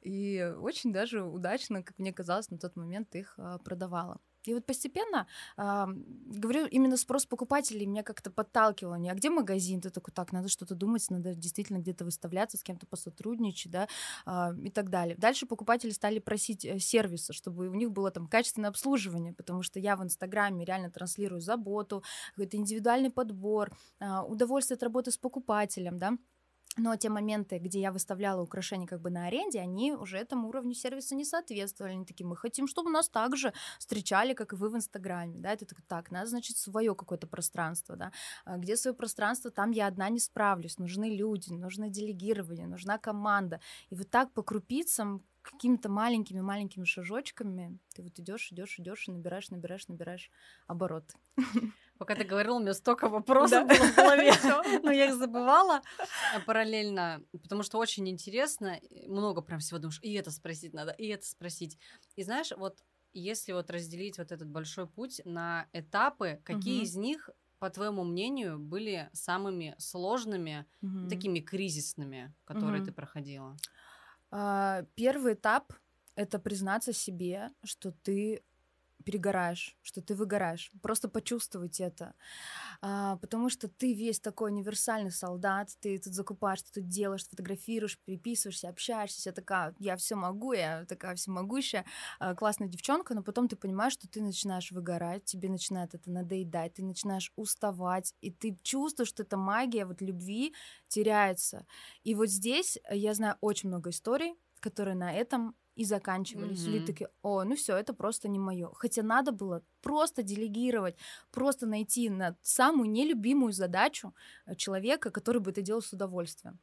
и 0.02 0.52
очень 0.58 0.92
даже 0.92 1.22
удачно, 1.22 1.82
как 1.82 1.98
мне 1.98 2.12
казалось, 2.12 2.50
на 2.50 2.58
тот 2.58 2.76
момент 2.76 3.14
их 3.14 3.34
а, 3.38 3.58
продавала. 3.58 4.20
И 4.44 4.54
вот 4.54 4.64
постепенно, 4.64 5.26
э, 5.56 5.86
говорю, 6.26 6.66
именно 6.66 6.96
спрос 6.96 7.26
покупателей 7.26 7.86
меня 7.86 8.02
как-то 8.02 8.30
подталкивал. 8.30 8.96
Не, 8.96 9.10
а 9.10 9.14
где 9.14 9.30
магазин? 9.30 9.80
Ты 9.80 9.90
такой, 9.90 10.12
так, 10.14 10.32
надо 10.32 10.48
что-то 10.48 10.74
думать, 10.74 11.08
надо 11.10 11.34
действительно 11.34 11.78
где-то 11.78 12.04
выставляться, 12.04 12.56
с 12.56 12.62
кем-то 12.62 12.86
посотрудничать, 12.86 13.72
да, 13.72 13.88
э, 14.26 14.54
и 14.62 14.70
так 14.70 14.90
далее. 14.90 15.16
Дальше 15.16 15.46
покупатели 15.46 15.90
стали 15.90 16.18
просить 16.18 16.64
э, 16.64 16.78
сервиса, 16.78 17.32
чтобы 17.32 17.68
у 17.68 17.74
них 17.74 17.90
было 17.90 18.10
там 18.10 18.26
качественное 18.26 18.70
обслуживание, 18.70 19.32
потому 19.32 19.62
что 19.62 19.78
я 19.78 19.96
в 19.96 20.02
Инстаграме 20.02 20.64
реально 20.64 20.90
транслирую 20.90 21.40
заботу, 21.40 22.02
какой-то 22.30 22.56
индивидуальный 22.56 23.10
подбор, 23.10 23.70
э, 24.00 24.20
удовольствие 24.20 24.76
от 24.76 24.82
работы 24.82 25.10
с 25.10 25.18
покупателем, 25.18 25.98
да, 25.98 26.16
но 26.76 26.96
те 26.96 27.08
моменты, 27.08 27.58
где 27.58 27.80
я 27.80 27.90
выставляла 27.90 28.42
украшения 28.42 28.86
как 28.86 29.00
бы 29.00 29.10
на 29.10 29.26
аренде, 29.26 29.60
они 29.60 29.92
уже 29.92 30.18
этому 30.18 30.48
уровню 30.48 30.74
сервиса 30.74 31.14
не 31.14 31.24
соответствовали. 31.24 31.92
Они 31.92 32.04
такие, 32.04 32.26
мы 32.26 32.36
хотим, 32.36 32.68
чтобы 32.68 32.90
нас 32.90 33.08
также 33.08 33.52
встречали, 33.78 34.34
как 34.34 34.52
и 34.52 34.56
вы 34.56 34.70
в 34.70 34.76
Инстаграме, 34.76 35.38
да, 35.38 35.52
это 35.52 35.66
так, 35.66 35.82
так, 35.82 36.10
надо, 36.10 36.26
значит, 36.26 36.56
свое 36.56 36.94
какое-то 36.94 37.26
пространство, 37.26 37.96
да, 37.96 38.12
а 38.44 38.56
где 38.56 38.76
свое 38.76 38.94
пространство, 38.94 39.50
там 39.50 39.72
я 39.72 39.86
одна 39.88 40.08
не 40.08 40.20
справлюсь, 40.20 40.78
нужны 40.78 41.16
люди, 41.16 41.52
нужно 41.52 41.88
делегирование, 41.88 42.66
нужна 42.66 42.98
команда, 42.98 43.60
и 43.90 43.94
вот 43.94 44.08
так 44.10 44.32
по 44.32 44.42
крупицам 44.42 45.24
какими-то 45.42 45.88
маленькими-маленькими 45.88 46.84
шажочками 46.84 47.78
ты 47.94 48.02
вот 48.02 48.18
идешь, 48.18 48.52
идешь, 48.52 48.78
идешь 48.78 49.08
и 49.08 49.12
набираешь, 49.12 49.50
набираешь, 49.50 49.88
набираешь 49.88 50.30
обороты. 50.66 51.14
Пока 51.98 52.14
ты 52.14 52.24
говорил, 52.24 52.56
у 52.56 52.60
меня 52.60 52.74
столько 52.74 53.08
вопросов 53.08 53.66
было 53.66 53.76
в 53.76 53.96
голове, 53.96 54.32
но 54.82 54.90
я 54.90 55.06
их 55.06 55.14
забывала. 55.14 55.82
А 56.34 56.40
параллельно, 56.40 57.22
потому 57.32 57.62
что 57.62 57.78
очень 57.78 58.08
интересно, 58.08 58.80
много 59.06 59.42
прям 59.42 59.60
всего 59.60 59.78
думаешь, 59.78 60.00
и 60.02 60.14
это 60.14 60.30
спросить 60.30 60.72
надо, 60.72 60.92
и 60.92 61.08
это 61.08 61.26
спросить. 61.26 61.78
И 62.16 62.22
знаешь, 62.22 62.52
вот 62.56 62.82
если 63.12 63.52
вот 63.52 63.70
разделить 63.70 64.18
вот 64.18 64.32
этот 64.32 64.48
большой 64.48 64.86
путь 64.86 65.20
на 65.24 65.68
этапы, 65.72 66.40
какие 66.44 66.82
из 66.82 66.96
них 66.96 67.28
по 67.58 67.68
твоему 67.68 68.04
мнению, 68.04 68.58
были 68.58 69.10
самыми 69.12 69.74
сложными, 69.78 70.66
такими 71.08 71.40
кризисными, 71.40 72.34
которые 72.44 72.82
ты 72.82 72.92
проходила? 72.92 73.56
А, 74.30 74.84
первый 74.94 75.34
этап 75.34 75.72
это 76.14 76.38
признаться 76.38 76.92
себе, 76.92 77.50
что 77.64 77.92
ты 77.92 78.42
перегораешь, 79.04 79.76
что 79.82 80.02
ты 80.02 80.14
выгораешь. 80.14 80.70
Просто 80.82 81.08
почувствовать 81.08 81.80
это. 81.80 82.14
А, 82.82 83.16
потому 83.16 83.48
что 83.50 83.68
ты 83.68 83.92
весь 83.94 84.20
такой 84.20 84.50
универсальный 84.50 85.10
солдат, 85.10 85.70
ты 85.80 85.98
тут 85.98 86.14
закупаешь, 86.14 86.62
ты 86.62 86.80
тут 86.80 86.88
делаешь, 86.88 87.26
фотографируешь, 87.28 87.98
переписываешься, 88.04 88.68
общаешься, 88.68 89.18
вся 89.18 89.32
такая, 89.32 89.74
я 89.78 89.96
все 89.96 90.14
могу, 90.16 90.52
я 90.52 90.84
такая 90.86 91.14
всемогущая, 91.16 91.84
а, 92.18 92.34
классная 92.34 92.68
девчонка, 92.68 93.14
но 93.14 93.22
потом 93.22 93.48
ты 93.48 93.56
понимаешь, 93.56 93.94
что 93.94 94.08
ты 94.08 94.22
начинаешь 94.22 94.70
выгорать, 94.72 95.24
тебе 95.24 95.48
начинает 95.48 95.94
это 95.94 96.10
надоедать, 96.10 96.74
ты 96.74 96.84
начинаешь 96.84 97.32
уставать, 97.36 98.14
и 98.20 98.30
ты 98.30 98.58
чувствуешь, 98.62 99.08
что 99.08 99.22
эта 99.22 99.36
магия 99.36 99.84
вот 99.86 100.00
любви 100.00 100.54
теряется. 100.88 101.66
И 102.04 102.14
вот 102.14 102.28
здесь 102.28 102.78
я 102.90 103.14
знаю 103.14 103.36
очень 103.40 103.68
много 103.68 103.90
историй, 103.90 104.34
которые 104.60 104.94
на 104.96 105.12
этом 105.12 105.56
и 105.80 105.84
заканчивались. 105.84 106.66
Mm-hmm. 106.66 106.76
Или 106.76 106.84
такие, 106.84 107.08
о, 107.22 107.42
ну 107.42 107.56
все, 107.56 107.74
это 107.74 107.94
просто 107.94 108.28
не 108.28 108.38
мое. 108.38 108.68
Хотя 108.74 109.02
надо 109.02 109.32
было 109.32 109.62
просто 109.80 110.22
делегировать, 110.22 110.96
просто 111.30 111.66
найти 111.66 112.10
на 112.10 112.36
самую 112.42 112.90
нелюбимую 112.90 113.52
задачу 113.52 114.14
э, 114.46 114.54
человека, 114.54 115.10
который 115.10 115.40
бы 115.40 115.50
это 115.50 115.62
делал 115.62 115.82
с 115.82 115.92
удовольствием. 115.92 116.58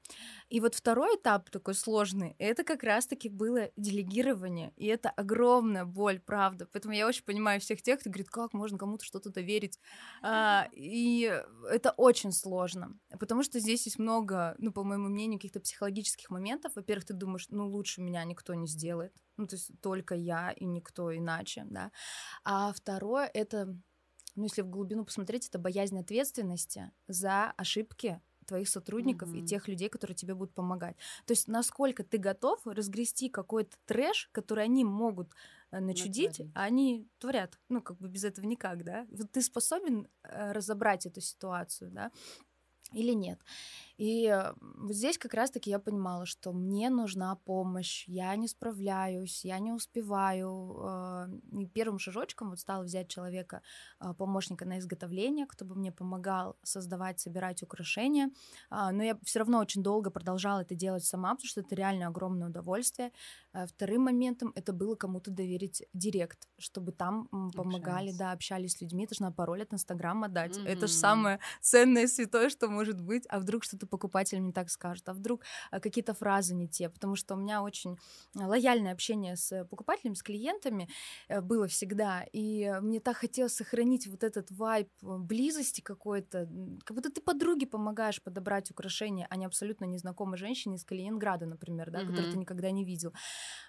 И 0.50 0.60
вот 0.60 0.76
второй 0.76 1.16
этап 1.16 1.50
такой 1.50 1.74
сложный, 1.74 2.36
это 2.40 2.64
как 2.64 2.84
раз-таки 2.84 3.30
было 3.30 3.70
делегирование, 3.76 4.74
и 4.78 4.88
это 4.88 5.10
огромная 5.10 5.86
боль, 5.86 6.20
правда. 6.20 6.68
Поэтому 6.72 6.94
я 6.94 7.08
очень 7.08 7.24
понимаю 7.24 7.60
всех 7.60 7.82
тех, 7.82 8.00
кто 8.00 8.10
говорит, 8.10 8.30
как 8.30 8.54
можно 8.54 8.78
кому-то 8.78 9.06
что-то 9.06 9.30
доверить. 9.30 9.80
А, 10.22 10.68
и 10.74 11.44
это 11.70 11.92
очень 11.92 12.32
сложно, 12.32 12.98
потому 13.20 13.44
что 13.44 13.60
здесь 13.60 13.86
есть 13.86 14.00
много, 14.00 14.56
ну, 14.58 14.72
по 14.72 14.84
моему 14.84 15.10
мнению, 15.10 15.40
каких-то 15.40 15.60
психологических 15.60 16.30
моментов. 16.30 16.74
Во-первых, 16.76 17.06
ты 17.06 17.14
думаешь, 17.14 17.48
ну, 17.50 17.68
лучше 17.68 18.02
меня 18.02 18.24
никто 18.24 18.54
не 18.54 18.68
сделает, 18.68 19.14
ну, 19.38 19.48
то 19.48 19.56
есть 19.56 19.72
только 19.82 20.16
я 20.16 20.52
и 20.52 20.66
никто 20.66 21.16
иначе, 21.16 21.66
да. 21.70 21.92
А 22.44 22.74
второе— 22.74 23.30
это, 23.34 23.76
ну, 24.36 24.44
если 24.44 24.62
в 24.62 24.70
глубину 24.70 25.06
посмотреть, 25.06 25.48
это 25.48 25.60
боязнь 25.60 26.00
ответственности 26.00 26.92
за 27.08 27.52
ошибки 27.52 28.22
твоих 28.48 28.70
сотрудников 28.70 29.30
mm-hmm. 29.30 29.44
и 29.44 29.46
тех 29.46 29.68
людей, 29.68 29.90
которые 29.90 30.16
тебе 30.16 30.34
будут 30.34 30.56
помогать. 30.56 30.96
То 31.26 31.34
есть 31.34 31.48
насколько 31.48 32.04
ты 32.04 32.18
готов 32.18 32.66
разгрести 32.66 33.30
какой-то 33.30 33.78
трэш, 33.86 34.30
который 34.32 34.64
они 34.64 34.84
могут 34.86 35.34
э, 35.72 35.80
начудить, 35.80 36.42
а 36.56 36.64
они 36.64 37.08
творят. 37.20 37.60
Ну, 37.70 37.82
как 37.82 37.98
бы 37.98 38.08
без 38.08 38.24
этого 38.24 38.46
никак, 38.46 38.84
да? 38.84 39.06
Ты 39.34 39.42
способен 39.42 40.08
э, 40.24 40.54
разобрать 40.54 41.06
эту 41.06 41.22
ситуацию, 41.22 41.92
да? 41.92 42.12
Или 42.94 43.12
нет. 43.12 43.40
И 43.98 44.32
вот 44.62 44.96
здесь 44.96 45.18
как 45.18 45.34
раз-таки 45.34 45.72
я 45.72 45.80
понимала, 45.80 46.26
что 46.26 46.54
мне 46.54 46.90
нужна 46.90 47.36
помощь, 47.36 48.08
я 48.08 48.36
не 48.36 48.48
справляюсь, 48.48 49.44
я 49.44 49.58
не 49.60 49.72
успеваю. 49.72 50.78
А, 50.84 51.28
и 51.52 51.66
первым 51.66 51.98
шажочком 51.98 52.52
вот 52.52 52.60
стала 52.60 52.84
взять 52.84 53.08
человека, 53.08 53.62
а, 54.00 54.14
помощника 54.14 54.66
на 54.66 54.78
изготовление, 54.78 55.48
кто 55.48 55.66
бы 55.66 55.76
мне 55.76 55.92
помогал 55.92 56.58
создавать, 56.64 57.20
собирать 57.20 57.64
украшения. 57.64 58.30
А, 58.70 58.92
но 58.92 59.04
я 59.04 59.18
все 59.24 59.40
равно 59.40 59.60
очень 59.60 59.82
долго 59.82 60.12
продолжала 60.12 60.62
это 60.62 60.76
делать 60.76 61.04
сама, 61.04 61.32
потому 61.32 61.48
что 61.48 61.62
это 61.62 61.74
реально 61.74 62.08
огромное 62.08 62.50
удовольствие. 62.50 63.12
Вторым 63.54 64.04
моментом 64.04 64.52
это 64.56 64.74
было 64.74 64.96
кому-то 64.96 65.32
доверить 65.32 65.84
директ, 65.94 66.48
чтобы 66.60 66.92
там 66.92 67.28
помогали, 67.56 68.10
общались. 68.10 68.18
да, 68.18 68.32
общались 68.32 68.74
с 68.74 68.82
людьми. 68.82 69.06
Это 69.06 69.16
же 69.16 69.24
на 69.24 69.32
пароль 69.32 69.64
от 69.64 69.74
Инстаграма 69.74 70.28
дать. 70.28 70.58
Mm-hmm. 70.58 70.68
Это 70.68 70.88
же 70.88 70.94
самое 70.94 71.40
ценное, 71.62 72.08
святое, 72.08 72.50
что 72.50 72.68
может 72.68 73.02
быть. 73.02 73.26
А 73.30 73.40
вдруг 73.40 73.64
что-то 73.64 73.87
покупатель 73.88 74.42
не 74.42 74.52
так 74.52 74.70
скажет, 74.70 75.08
а 75.10 75.14
вдруг 75.14 75.42
э, 75.72 75.80
какие-то 75.80 76.14
фразы 76.14 76.54
не 76.54 76.68
те, 76.68 76.90
потому 76.90 77.16
что 77.16 77.36
у 77.36 77.38
меня 77.38 77.62
очень 77.62 77.98
лояльное 78.36 78.94
общение 78.94 79.36
с 79.36 79.66
покупателями, 79.66 80.16
с 80.16 80.24
клиентами 80.24 80.90
э, 81.28 81.42
было 81.42 81.68
всегда, 81.68 82.26
и 82.32 82.74
мне 82.82 83.00
так 83.00 83.18
хотелось 83.18 83.56
сохранить 83.56 84.08
вот 84.08 84.24
этот 84.24 84.52
вайб 84.52 84.90
э, 85.02 85.18
близости 85.18 85.82
какой-то, 85.82 86.48
как 86.84 86.96
будто 86.96 87.12
ты 87.12 87.22
подруге 87.22 87.68
помогаешь 87.68 88.22
подобрать 88.22 88.72
украшения, 88.72 89.28
а 89.30 89.36
не 89.36 89.46
абсолютно 89.46 89.86
незнакомой 89.86 90.38
женщине 90.38 90.76
из 90.76 90.84
Калининграда, 90.84 91.46
например, 91.46 91.92
да, 91.92 92.02
mm-hmm. 92.02 92.08
которую 92.08 92.32
ты 92.32 92.38
никогда 92.38 92.72
не 92.72 92.86
видел. 92.86 93.14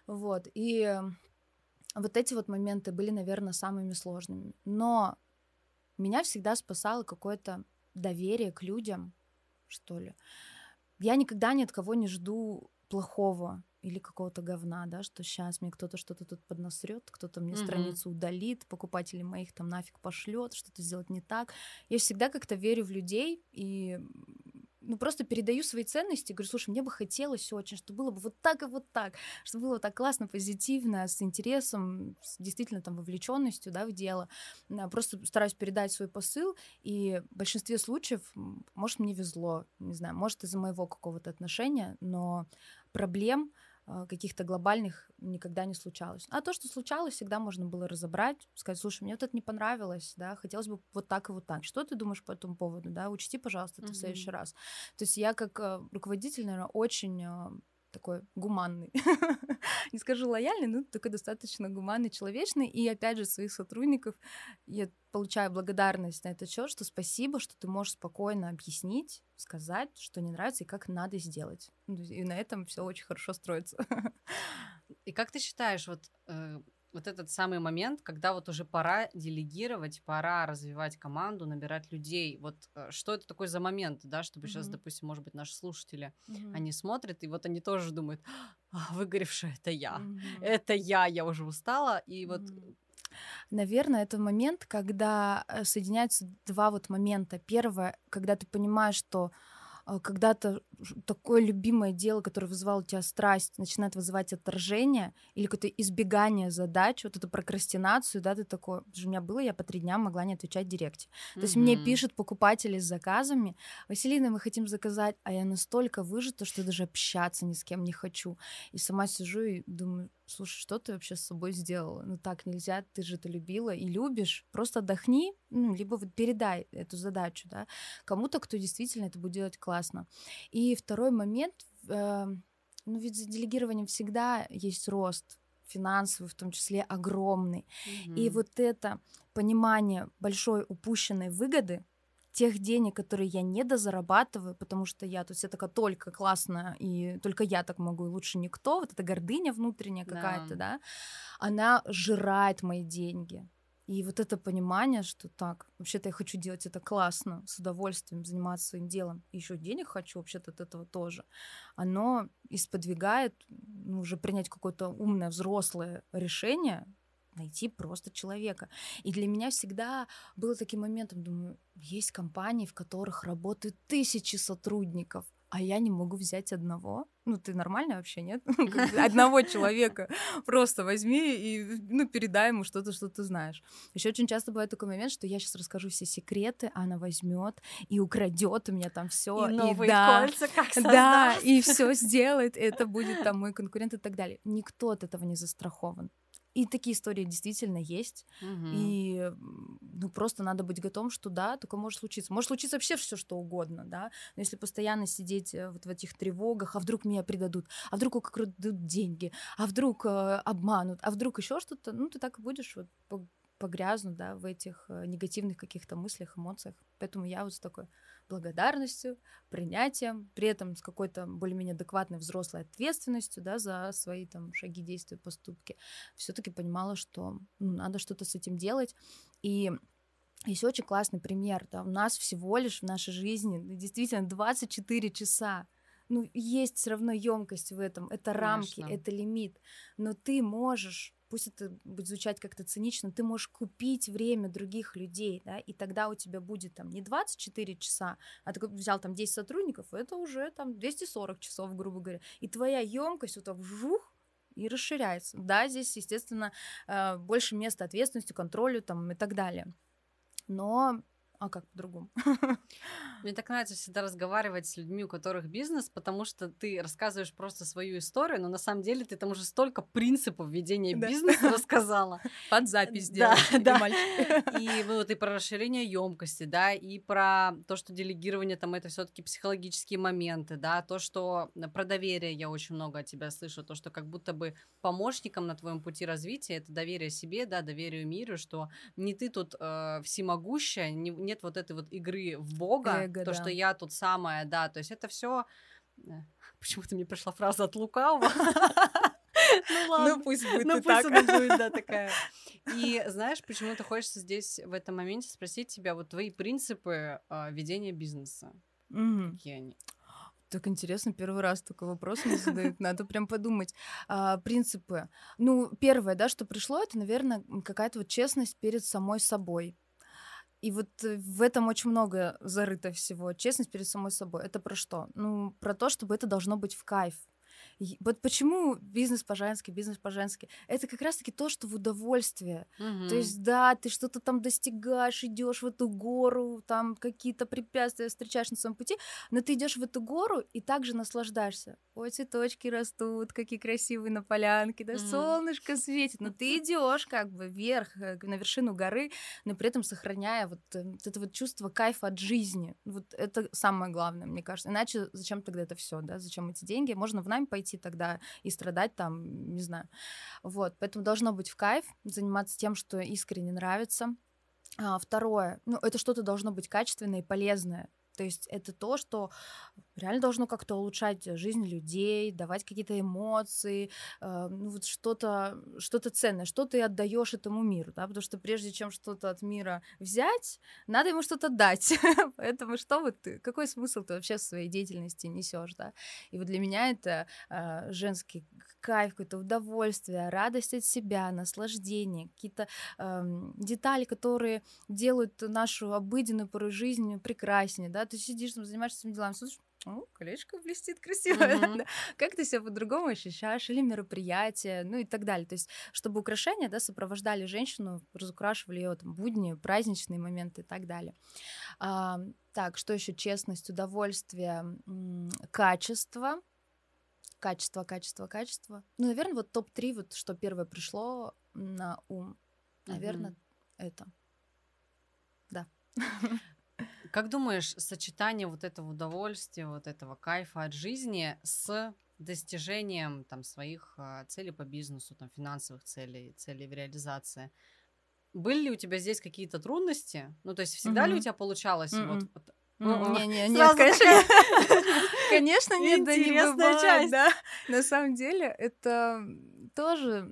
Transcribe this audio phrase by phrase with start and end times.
[0.06, 1.00] Вот, и
[1.94, 4.54] вот эти вот моменты были, наверное, самыми сложными.
[4.64, 5.16] Но
[5.96, 9.12] меня всегда спасало какое-то доверие к людям,
[9.68, 10.14] что ли.
[10.98, 15.70] Я никогда ни от кого не жду плохого или какого-то говна, да, что сейчас мне
[15.70, 17.64] кто-то что-то тут поднасрет, кто-то мне mm-hmm.
[17.64, 21.52] страницу удалит, покупателей моих там нафиг пошлет, что-то сделать не так.
[21.88, 24.00] Я всегда как-то верю в людей и
[24.88, 28.40] ну, просто передаю свои ценности, говорю, слушай, мне бы хотелось очень, чтобы было бы вот
[28.40, 29.14] так и вот так,
[29.44, 34.28] чтобы было так классно, позитивно, с интересом, с действительно там вовлеченностью, да, в дело.
[34.90, 38.32] Просто стараюсь передать свой посыл, и в большинстве случаев,
[38.74, 42.46] может, мне везло, не знаю, может, из-за моего какого-то отношения, но
[42.92, 43.52] проблем
[44.08, 46.26] каких-то глобальных никогда не случалось.
[46.30, 50.14] А то, что случалось, всегда можно было разобрать, сказать, слушай, мне вот это не понравилось,
[50.16, 51.64] да, хотелось бы вот так и вот так.
[51.64, 53.94] Что ты думаешь по этому поводу, да, учти, пожалуйста, это mm-hmm.
[53.94, 54.52] в следующий раз.
[54.96, 57.52] То есть я как а, руководитель, наверное, очень а,
[57.98, 58.92] такой гуманный.
[59.92, 62.68] Не скажу лояльный, но такой достаточно гуманный, человечный.
[62.68, 64.14] И опять же, своих сотрудников
[64.66, 70.20] я получаю благодарность на этот счет, что спасибо, что ты можешь спокойно объяснить, сказать, что
[70.20, 71.70] не нравится и как надо сделать.
[71.88, 73.76] И на этом все очень хорошо строится.
[75.04, 76.60] И как ты считаешь, вот э,
[76.92, 82.38] вот этот самый момент, когда вот уже пора делегировать, пора развивать команду, набирать людей.
[82.38, 84.50] Вот э, что это такой за момент, да, чтобы mm-hmm.
[84.50, 86.54] сейчас, допустим, может быть, наши слушатели, mm-hmm.
[86.54, 88.20] они смотрят, и вот они тоже думают,
[88.72, 90.42] а, выгоревшая, это я, mm-hmm.
[90.42, 92.42] это я, я уже устала, и вот...
[92.42, 92.76] Mm-hmm.
[93.50, 97.38] Наверное, это момент, когда э, соединяются два вот момента.
[97.38, 99.32] Первое, когда ты понимаешь, что
[99.88, 100.60] а, когда-то
[101.04, 107.04] такое любимое дело, которое вызывало у тебя страсть, начинает вызывать отторжение или какое-то избегание задач,
[107.04, 110.34] вот эту прокрастинацию, да, ты такой, у меня было, я по три дня могла не
[110.34, 111.08] отвечать в директе.
[111.08, 111.40] Mm-hmm.
[111.40, 113.56] То есть мне пишут покупатели с заказами,
[113.88, 117.92] Василина, мы хотим заказать, а я настолько выжата, что даже общаться ни с кем не
[117.92, 118.38] хочу.
[118.72, 122.02] И сама сижу и думаю, слушай, что ты вообще с собой сделала?
[122.02, 124.46] Ну так нельзя, ты же это любила и любишь.
[124.52, 127.66] Просто отдохни, ну, либо вот передай эту задачу, да,
[128.04, 130.06] кому-то, кто действительно это будет делать классно.
[130.50, 131.54] И второй момент,
[131.88, 132.26] э,
[132.86, 137.66] ну ведь за делегированием всегда есть рост, финансовый в том числе огромный.
[137.86, 138.14] Mm-hmm.
[138.14, 139.00] И вот это
[139.34, 141.84] понимание большой упущенной выгоды,
[142.32, 147.18] тех денег, которые я не дозарабатываю, потому что я тут вся такая только классная, и
[147.18, 150.80] только я так могу, и лучше никто, вот эта гордыня внутренняя какая-то, да, да
[151.38, 153.48] она жирает мои деньги.
[153.88, 158.68] И вот это понимание, что так, вообще-то я хочу делать это классно, с удовольствием заниматься
[158.68, 161.24] своим делом, и еще денег хочу вообще-то от этого тоже,
[161.74, 166.86] оно исподвигает ну, уже принять какое-то умное взрослое решение,
[167.34, 168.68] найти просто человека.
[169.04, 175.24] И для меня всегда было таким моментом, думаю, есть компании, в которых работают тысячи сотрудников,
[175.50, 177.06] а я не могу взять одного.
[177.24, 178.42] Ну, ты нормально вообще, нет?
[178.98, 180.08] Одного человека
[180.46, 183.62] просто возьми и ну, передай ему что-то, что ты знаешь.
[183.94, 187.62] Еще очень часто бывает такой момент, что я сейчас расскажу все секреты, а она возьмет
[187.88, 189.48] и украдет у меня там все.
[189.48, 190.94] И, и новые да, кольца как создаст.
[190.94, 192.56] Да, и все сделает.
[192.56, 194.38] Это будет там мой конкурент и так далее.
[194.44, 196.10] Никто от этого не застрахован
[196.54, 198.26] И такие истории действительно есть.
[198.40, 198.94] Мгм.
[198.96, 199.30] И
[199.80, 202.32] ну, просто надо быть готовым, что да, такое может случиться.
[202.32, 204.10] Может случиться вообще все, что угодно, да.
[204.36, 208.16] Но если постоянно сидеть э, вот в этих тревогах, а вдруг меня предадут, а вдруг
[208.16, 210.08] украдут деньги, а вдруг э,
[210.44, 212.88] обманут, а вдруг еще что-то, ну, ты так и будешь вот
[213.58, 216.74] по- погрязнуть, да, в этих э, негативных каких-то мыслях, эмоциях.
[216.98, 217.86] Поэтому я вот с такой
[218.28, 219.16] благодарностью,
[219.48, 225.16] принятием, при этом с какой-то более-менее адекватной взрослой ответственностью, да, за свои там шаги, действия,
[225.16, 225.76] поступки,
[226.16, 228.94] все-таки понимала, что ну, надо что-то с этим делать.
[229.42, 229.70] И
[230.46, 235.10] есть очень классный пример, да, у нас всего лишь в нашей жизни ну, действительно 24
[235.10, 235.66] часа.
[236.08, 238.94] Ну, есть все равно емкость в этом, это рамки, Конечно.
[238.94, 239.60] это лимит.
[239.98, 245.42] Но ты можешь, пусть это будет звучать как-то цинично, ты можешь купить время других людей,
[245.44, 249.32] да, и тогда у тебя будет там не 24 часа, а ты взял там 10
[249.32, 252.20] сотрудников, это уже там 240 часов, грубо говоря.
[252.40, 254.14] И твоя емкость вот так вжух,
[254.54, 255.38] и расширяется.
[255.38, 256.52] Да, здесь, естественно,
[256.88, 259.72] э, больше места ответственности, контролю там и так далее.
[260.48, 261.02] Но
[261.38, 262.10] а как по-другому?
[263.22, 267.64] Мне так нравится всегда разговаривать с людьми, у которых бизнес, потому что ты рассказываешь просто
[267.64, 271.08] свою историю, но на самом деле ты там уже столько принципов ведения Да.
[271.08, 272.20] бизнеса рассказала.
[272.48, 273.78] Под запись Да, делать, да.
[274.58, 278.88] и ну, вот и про расширение емкости, да, и про то, что делегирование там это
[278.88, 283.74] все-таки психологические моменты, да, то, что про доверие я очень много от тебя слышу, то,
[283.74, 288.36] что как будто бы помощником на твоем пути развития это доверие себе, да, доверие миру,
[288.38, 293.24] что не ты тут э, всемогущая, не- нет вот этой вот игры в Бога, Эго,
[293.24, 293.34] то, да.
[293.34, 295.44] что я тут самая, да, то есть это все
[296.60, 298.28] Почему-то мне пришла фраза от лукавого.
[299.70, 300.16] Ну ладно.
[300.16, 301.06] Ну пусть будет Ну, и пусть так.
[301.06, 302.10] она будет, да, такая.
[302.76, 307.92] И знаешь, почему-то хочется здесь в этом моменте спросить тебя вот твои принципы а, ведения
[307.92, 308.52] бизнеса.
[308.90, 309.32] Мгм.
[309.32, 309.76] Какие они?
[310.50, 312.80] Так интересно, первый раз такой вопрос мне задают.
[312.80, 313.74] Надо прям подумать.
[314.06, 315.08] А, принципы.
[315.36, 319.76] Ну, первое, да, что пришло, это, наверное, какая-то вот честность перед самой собой.
[320.60, 323.32] И вот э, в этом очень много зарыто всего.
[323.32, 324.44] Честность перед самой собой.
[324.44, 325.08] Это про что?
[325.14, 327.14] Ну, про то, чтобы это должно быть в кайф.
[328.00, 330.48] Вот почему бизнес по-женски, бизнес по-женски?
[330.66, 332.66] Это как раз-таки то, что в удовольствие.
[333.06, 338.50] То есть, да, ты что-то там достигаешь, идешь в эту гору, там какие-то препятствия встречаешь
[338.50, 338.96] на своем пути,
[339.30, 341.78] но ты идешь в эту гору и также наслаждаешься.
[341.94, 344.98] Ой, цветочки растут, какие красивые на полянке, да, Мгм.
[344.98, 349.10] солнышко светит, но ты идешь как бы вверх, э, на вершину горы,
[349.44, 352.76] но при этом сохраняя вот, э, вот это вот чувство кайфа от жизни.
[352.84, 354.68] Вот это самое главное, мне кажется.
[354.68, 356.18] Иначе зачем тогда это все, да?
[356.18, 356.92] Зачем эти деньги?
[356.94, 359.88] Можно в найм пойти тогда и страдать там, не знаю.
[360.42, 364.14] Вот, поэтому должно быть в кайф, заниматься тем, что искренне нравится.
[364.78, 367.88] А, второе, ну, это что-то должно быть качественное и полезное.
[368.16, 369.30] То есть это то, что
[369.98, 376.44] реально должно как-то улучшать жизнь людей, давать какие-то эмоции, э, ну вот что-то что ценное,
[376.46, 381.10] что ты отдаешь этому миру, да, потому что прежде чем что-то от мира взять, надо
[381.10, 381.92] ему что-то дать.
[382.36, 385.92] Поэтому что вот ты, какой смысл ты вообще в своей деятельности несешь, да?
[386.30, 388.44] И вот для меня это э, женский
[388.80, 396.70] кайф, какое-то удовольствие, радость от себя, наслаждение, какие-то эм, детали, которые делают нашу обыденную порой
[396.70, 401.86] жизнь прекраснее, да, ты сидишь, там, занимаешься своими делами, смотришь, о, колечко блестит красиво, да.
[402.16, 405.46] как ты себя по-другому ощущаешь, или мероприятие, ну и так далее.
[405.46, 410.86] То есть, чтобы украшения, да, сопровождали женщину, разукрашивали ее там будни, праздничные моменты и так
[410.86, 411.14] далее.
[411.80, 412.20] А,
[412.52, 413.14] так, что еще?
[413.14, 416.40] Честность, удовольствие, м, качество,
[417.40, 418.84] качество, качество, качество.
[418.98, 422.36] Ну, наверное, вот топ-3, вот что первое пришло на ум.
[422.86, 423.36] Наверное, Мгм.
[423.76, 424.06] это.
[427.12, 433.94] Как думаешь, сочетание вот этого удовольствия, вот этого кайфа от жизни с достижением там своих
[433.98, 437.52] а, целей по бизнесу, там финансовых целей, целей в реализации.
[438.32, 440.34] Были ли у тебя здесь какие-то трудности?
[440.44, 442.08] Ну, то есть всегда ли у тебя получалось Мгм.
[442.34, 442.42] вот-
[442.80, 444.04] М, О, Не-не, нет, конечно,
[445.30, 447.10] конечно, нет, да не бывает, часть.
[447.10, 447.32] да.
[447.68, 449.26] На самом деле это
[449.74, 450.30] тоже,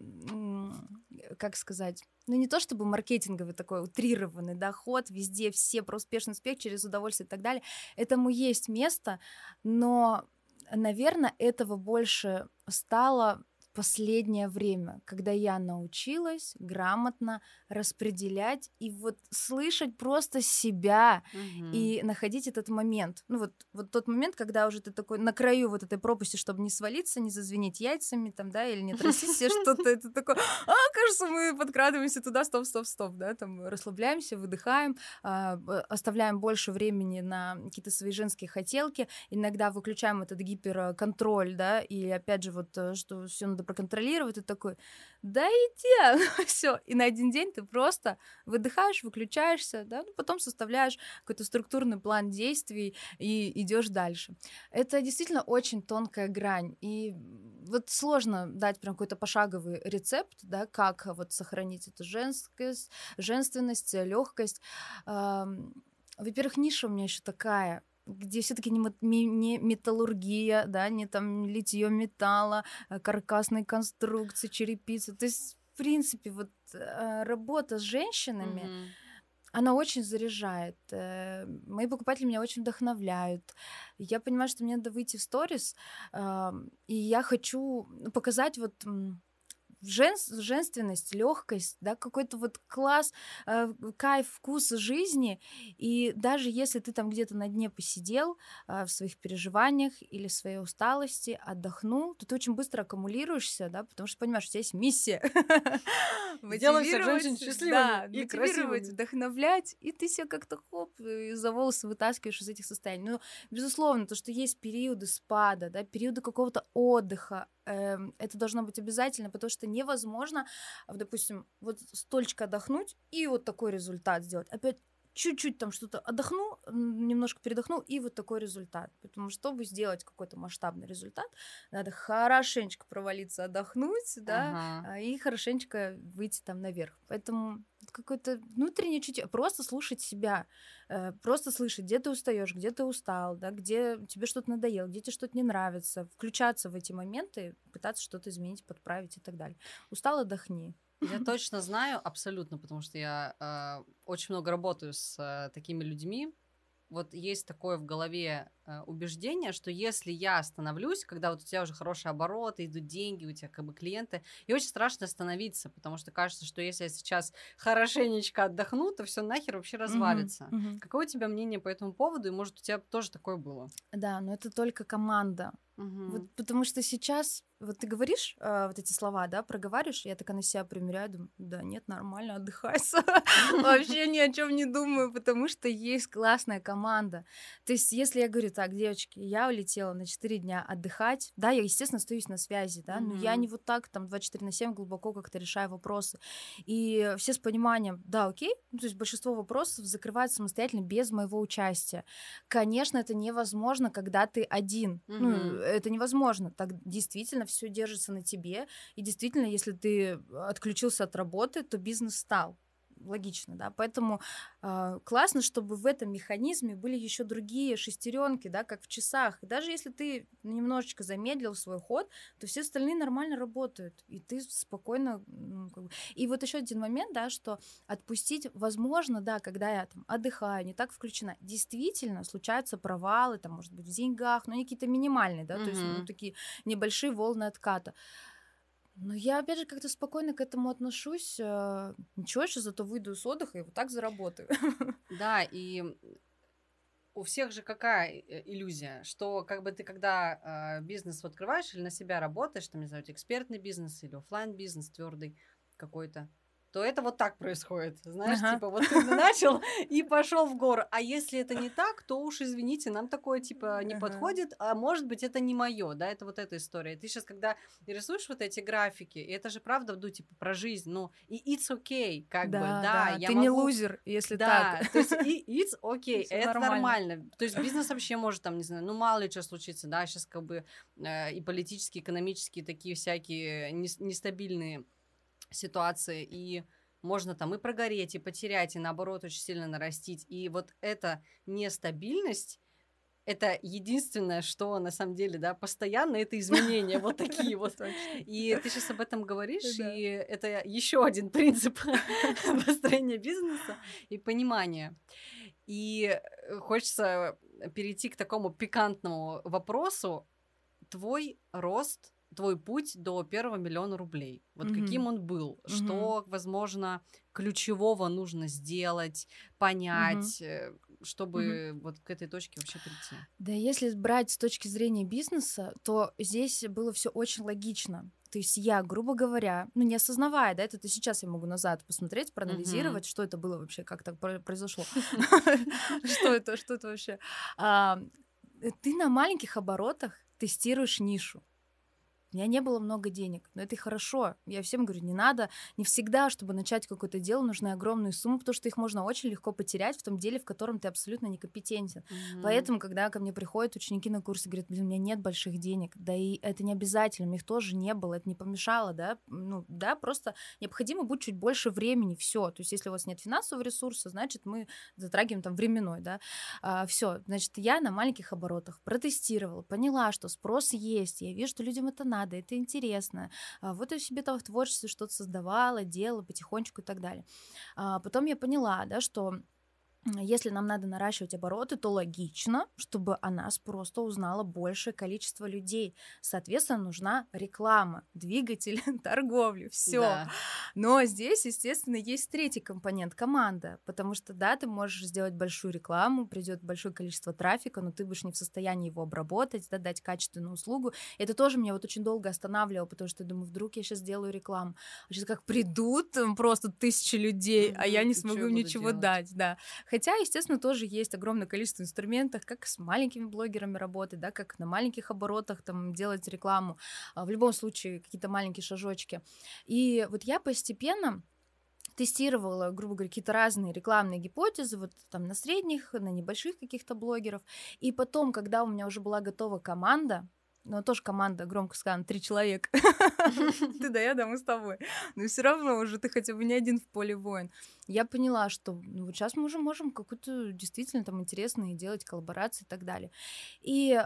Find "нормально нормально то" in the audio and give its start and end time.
276.49-277.45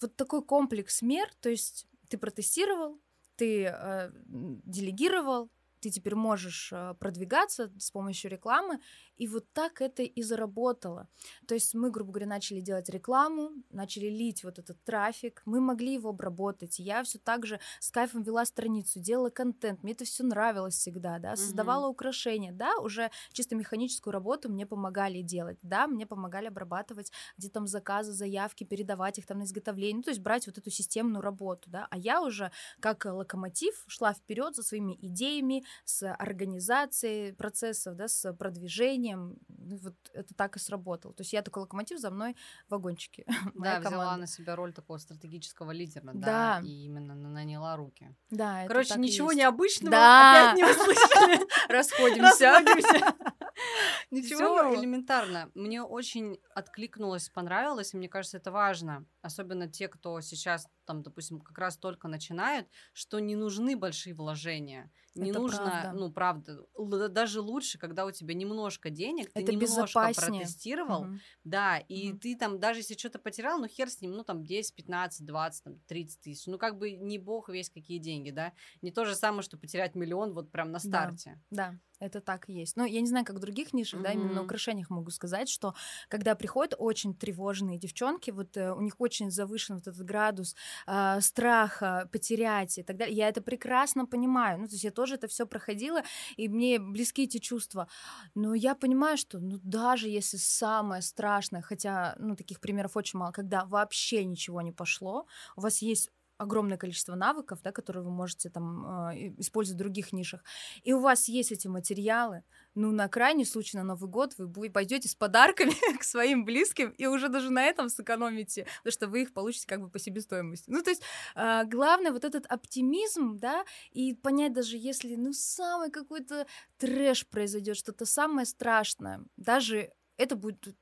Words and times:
вот 0.00 0.16
такой 0.16 0.42
комплекс 0.42 1.02
мер, 1.02 1.28
то 1.40 1.48
есть 1.48 1.86
ты 2.08 2.16
протестировал, 2.18 3.00
ты 3.36 3.64
э, 3.64 4.10
делегировал, 4.26 5.50
ты 5.80 5.90
теперь 5.90 6.14
можешь 6.14 6.70
э, 6.72 6.94
продвигаться 6.98 7.72
с 7.78 7.90
помощью 7.90 8.30
рекламы, 8.30 8.80
и 9.16 9.26
вот 9.26 9.46
так 9.52 9.80
это 9.80 10.02
и 10.02 10.22
заработало. 10.22 11.08
То 11.46 11.54
есть 11.54 11.74
мы, 11.74 11.90
грубо 11.90 12.12
говоря, 12.12 12.26
начали 12.26 12.60
делать 12.60 12.88
рекламу, 12.88 13.50
начали 13.70 14.06
лить 14.06 14.44
вот 14.44 14.58
этот 14.58 14.82
трафик, 14.84 15.42
мы 15.44 15.60
могли 15.60 15.94
его 15.94 16.10
обработать. 16.10 16.78
Я 16.78 17.02
все 17.02 17.18
так 17.18 17.46
же 17.46 17.60
с 17.80 17.90
кайфом 17.90 18.22
вела 18.22 18.44
страницу, 18.44 19.00
делала 19.00 19.30
контент, 19.30 19.82
мне 19.82 19.92
это 19.92 20.04
все 20.04 20.24
нравилось 20.24 20.74
всегда, 20.74 21.18
да, 21.18 21.36
создавала 21.36 21.86
mm-hmm. 21.86 21.90
украшения, 21.90 22.52
да, 22.52 22.76
уже 22.78 23.10
чисто 23.32 23.56
механическую 23.56 24.12
работу 24.12 24.48
мне 24.48 24.66
помогали 24.66 25.22
делать, 25.22 25.58
да, 25.62 25.86
мне 25.86 26.06
помогали 26.06 26.46
обрабатывать 26.46 27.12
где 27.36 27.48
там 27.48 27.66
заказы, 27.66 28.12
заявки, 28.12 28.64
передавать 28.64 29.18
их 29.18 29.26
там 29.26 29.38
на 29.38 29.44
изготовление, 29.44 29.96
ну, 29.96 30.02
то 30.02 30.10
есть 30.10 30.20
брать 30.20 30.46
вот 30.46 30.58
эту 30.58 30.70
системную 30.70 31.22
работу, 31.22 31.70
да, 31.70 31.86
а 31.90 31.98
я 31.98 32.22
уже 32.22 32.50
как 32.80 33.04
локомотив 33.04 33.84
шла 33.86 34.12
вперед 34.12 34.54
за 34.54 34.62
своими 34.62 34.96
идеями, 35.00 35.64
с 35.84 36.10
организацией 36.14 37.32
процессов, 37.32 37.96
да, 37.96 38.08
с 38.08 38.32
продвижением, 38.34 39.03
управлением, 39.04 39.36
ну, 39.48 39.76
вот 39.76 39.94
это 40.12 40.34
так 40.34 40.56
и 40.56 40.58
сработало. 40.58 41.14
То 41.14 41.22
есть 41.22 41.32
я 41.32 41.42
такой 41.42 41.62
локомотив, 41.62 41.98
за 41.98 42.10
мной 42.10 42.36
вагончики. 42.68 43.24
Да, 43.54 43.80
взяла 43.80 44.16
на 44.16 44.26
себя 44.26 44.56
роль 44.56 44.72
такого 44.72 44.98
стратегического 44.98 45.70
лидера, 45.70 46.10
да, 46.14 46.60
и 46.64 46.84
именно 46.84 47.14
наняла 47.14 47.76
руки. 47.76 48.14
Да, 48.30 48.66
Короче, 48.66 48.98
ничего 48.98 49.32
необычного 49.32 49.96
опять 49.96 50.56
не 50.56 50.64
услышали. 50.64 51.40
Расходимся. 51.68 52.52
Ничего 54.10 54.74
элементарно. 54.74 55.50
Мне 55.54 55.82
очень 55.82 56.38
откликнулось, 56.54 57.28
понравилось, 57.28 57.94
и 57.94 57.96
мне 57.96 58.08
кажется, 58.08 58.36
это 58.36 58.50
важно. 58.50 59.06
Особенно 59.22 59.68
те, 59.68 59.88
кто 59.88 60.20
сейчас, 60.20 60.66
там, 60.84 61.02
допустим, 61.02 61.40
как 61.40 61.58
раз 61.58 61.76
только 61.76 62.08
начинают, 62.08 62.68
что 62.92 63.18
не 63.18 63.36
нужны 63.36 63.76
большие 63.76 64.14
вложения. 64.14 64.90
Не 65.14 65.30
это 65.30 65.38
нужно, 65.38 65.58
правда. 65.58 65.92
ну, 65.92 66.12
правда, 66.12 67.08
даже 67.08 67.40
лучше, 67.40 67.78
когда 67.78 68.04
у 68.04 68.10
тебя 68.10 68.34
немножко 68.34 68.90
денег, 68.90 69.32
ты 69.32 69.42
это 69.42 69.52
немножко 69.52 70.12
протестировал, 70.12 71.02
угу. 71.02 71.18
да, 71.44 71.78
и 71.78 72.10
угу. 72.10 72.18
ты 72.18 72.36
там, 72.36 72.58
даже 72.58 72.80
если 72.80 72.94
что-то 72.94 73.20
потерял, 73.20 73.58
ну, 73.58 73.68
хер 73.68 73.88
с 73.88 74.00
ним, 74.00 74.12
ну, 74.12 74.24
там, 74.24 74.44
10, 74.44 74.74
15, 74.74 75.24
20, 75.24 75.64
там, 75.64 75.78
30 75.86 76.20
тысяч, 76.20 76.46
ну, 76.46 76.58
как 76.58 76.78
бы 76.78 76.92
не 76.92 77.18
бог 77.18 77.48
весь 77.48 77.70
какие 77.70 77.98
деньги, 77.98 78.30
да, 78.30 78.52
не 78.82 78.90
то 78.90 79.04
же 79.04 79.14
самое, 79.14 79.42
что 79.42 79.56
потерять 79.56 79.94
миллион 79.94 80.32
вот 80.32 80.50
прям 80.50 80.72
на 80.72 80.80
старте. 80.80 81.40
Да, 81.50 81.70
да. 81.70 81.78
Это 82.00 82.20
так 82.20 82.48
и 82.48 82.52
есть. 82.52 82.76
Но 82.76 82.84
я 82.84 83.00
не 83.00 83.06
знаю, 83.06 83.24
как 83.24 83.36
в 83.36 83.38
других 83.38 83.72
нишах, 83.72 84.00
mm-hmm. 84.00 84.02
да, 84.02 84.12
именно 84.12 84.32
на 84.34 84.42
украшениях 84.42 84.90
могу 84.90 85.10
сказать, 85.10 85.48
что 85.48 85.74
когда 86.08 86.34
приходят 86.34 86.74
очень 86.76 87.14
тревожные 87.14 87.78
девчонки, 87.78 88.30
вот 88.30 88.56
э, 88.56 88.72
у 88.72 88.80
них 88.80 88.96
очень 88.98 89.30
завышен 89.30 89.76
вот 89.76 89.86
этот 89.86 90.04
градус 90.04 90.56
э, 90.86 91.20
страха 91.20 92.08
потерять 92.12 92.78
и 92.78 92.82
так 92.82 92.96
далее, 92.96 93.16
я 93.16 93.28
это 93.28 93.42
прекрасно 93.42 94.06
понимаю. 94.06 94.58
Ну, 94.60 94.66
то 94.66 94.72
есть 94.72 94.84
я 94.84 94.90
тоже 94.90 95.14
это 95.16 95.28
все 95.28 95.46
проходила, 95.46 96.02
и 96.36 96.48
мне 96.48 96.78
близки 96.78 97.24
эти 97.24 97.38
чувства. 97.38 97.88
Но 98.34 98.54
я 98.54 98.74
понимаю, 98.74 99.16
что, 99.16 99.38
ну, 99.38 99.58
даже 99.62 100.08
если 100.08 100.36
самое 100.36 101.02
страшное, 101.02 101.62
хотя, 101.62 102.14
ну, 102.18 102.36
таких 102.36 102.60
примеров 102.60 102.96
очень 102.96 103.18
мало, 103.18 103.32
когда 103.32 103.64
вообще 103.64 104.24
ничего 104.24 104.60
не 104.62 104.72
пошло, 104.72 105.26
у 105.56 105.60
вас 105.60 105.82
есть 105.82 106.10
огромное 106.44 106.78
количество 106.78 107.14
навыков, 107.14 107.60
да, 107.62 107.72
которые 107.72 108.04
вы 108.04 108.10
можете 108.10 108.50
там 108.50 109.10
э, 109.10 109.34
использовать 109.38 109.76
в 109.76 109.82
других 109.82 110.12
нишах, 110.12 110.42
и 110.82 110.92
у 110.92 111.00
вас 111.00 111.28
есть 111.28 111.52
эти 111.52 111.68
материалы, 111.68 112.44
ну, 112.74 112.92
на 112.92 113.08
крайний 113.08 113.44
случай 113.44 113.76
на 113.76 113.84
Новый 113.84 114.08
год 114.08 114.34
вы 114.38 114.70
пойдете 114.70 115.08
с 115.08 115.14
подарками 115.14 115.72
к 115.98 116.04
своим 116.04 116.44
близким 116.44 116.90
и 116.90 117.06
уже 117.06 117.28
даже 117.28 117.50
на 117.50 117.64
этом 117.64 117.88
сэкономите, 117.88 118.66
потому 118.78 118.92
что 118.92 119.08
вы 119.08 119.22
их 119.22 119.32
получите 119.32 119.66
как 119.66 119.80
бы 119.80 119.88
по 119.88 119.98
себестоимости. 119.98 120.70
Ну, 120.70 120.82
то 120.82 120.90
есть 120.90 121.02
э, 121.34 121.64
главное 121.64 122.12
вот 122.12 122.24
этот 122.24 122.46
оптимизм, 122.46 123.38
да, 123.38 123.64
и 123.92 124.14
понять 124.14 124.52
даже 124.52 124.76
если, 124.76 125.16
ну, 125.16 125.32
самый 125.32 125.90
какой-то 125.90 126.46
трэш 126.78 127.26
произойдет, 127.26 127.76
что-то 127.76 128.06
самое 128.06 128.46
страшное, 128.46 129.20
даже 129.36 129.92
это 130.16 130.36
будет 130.36 130.76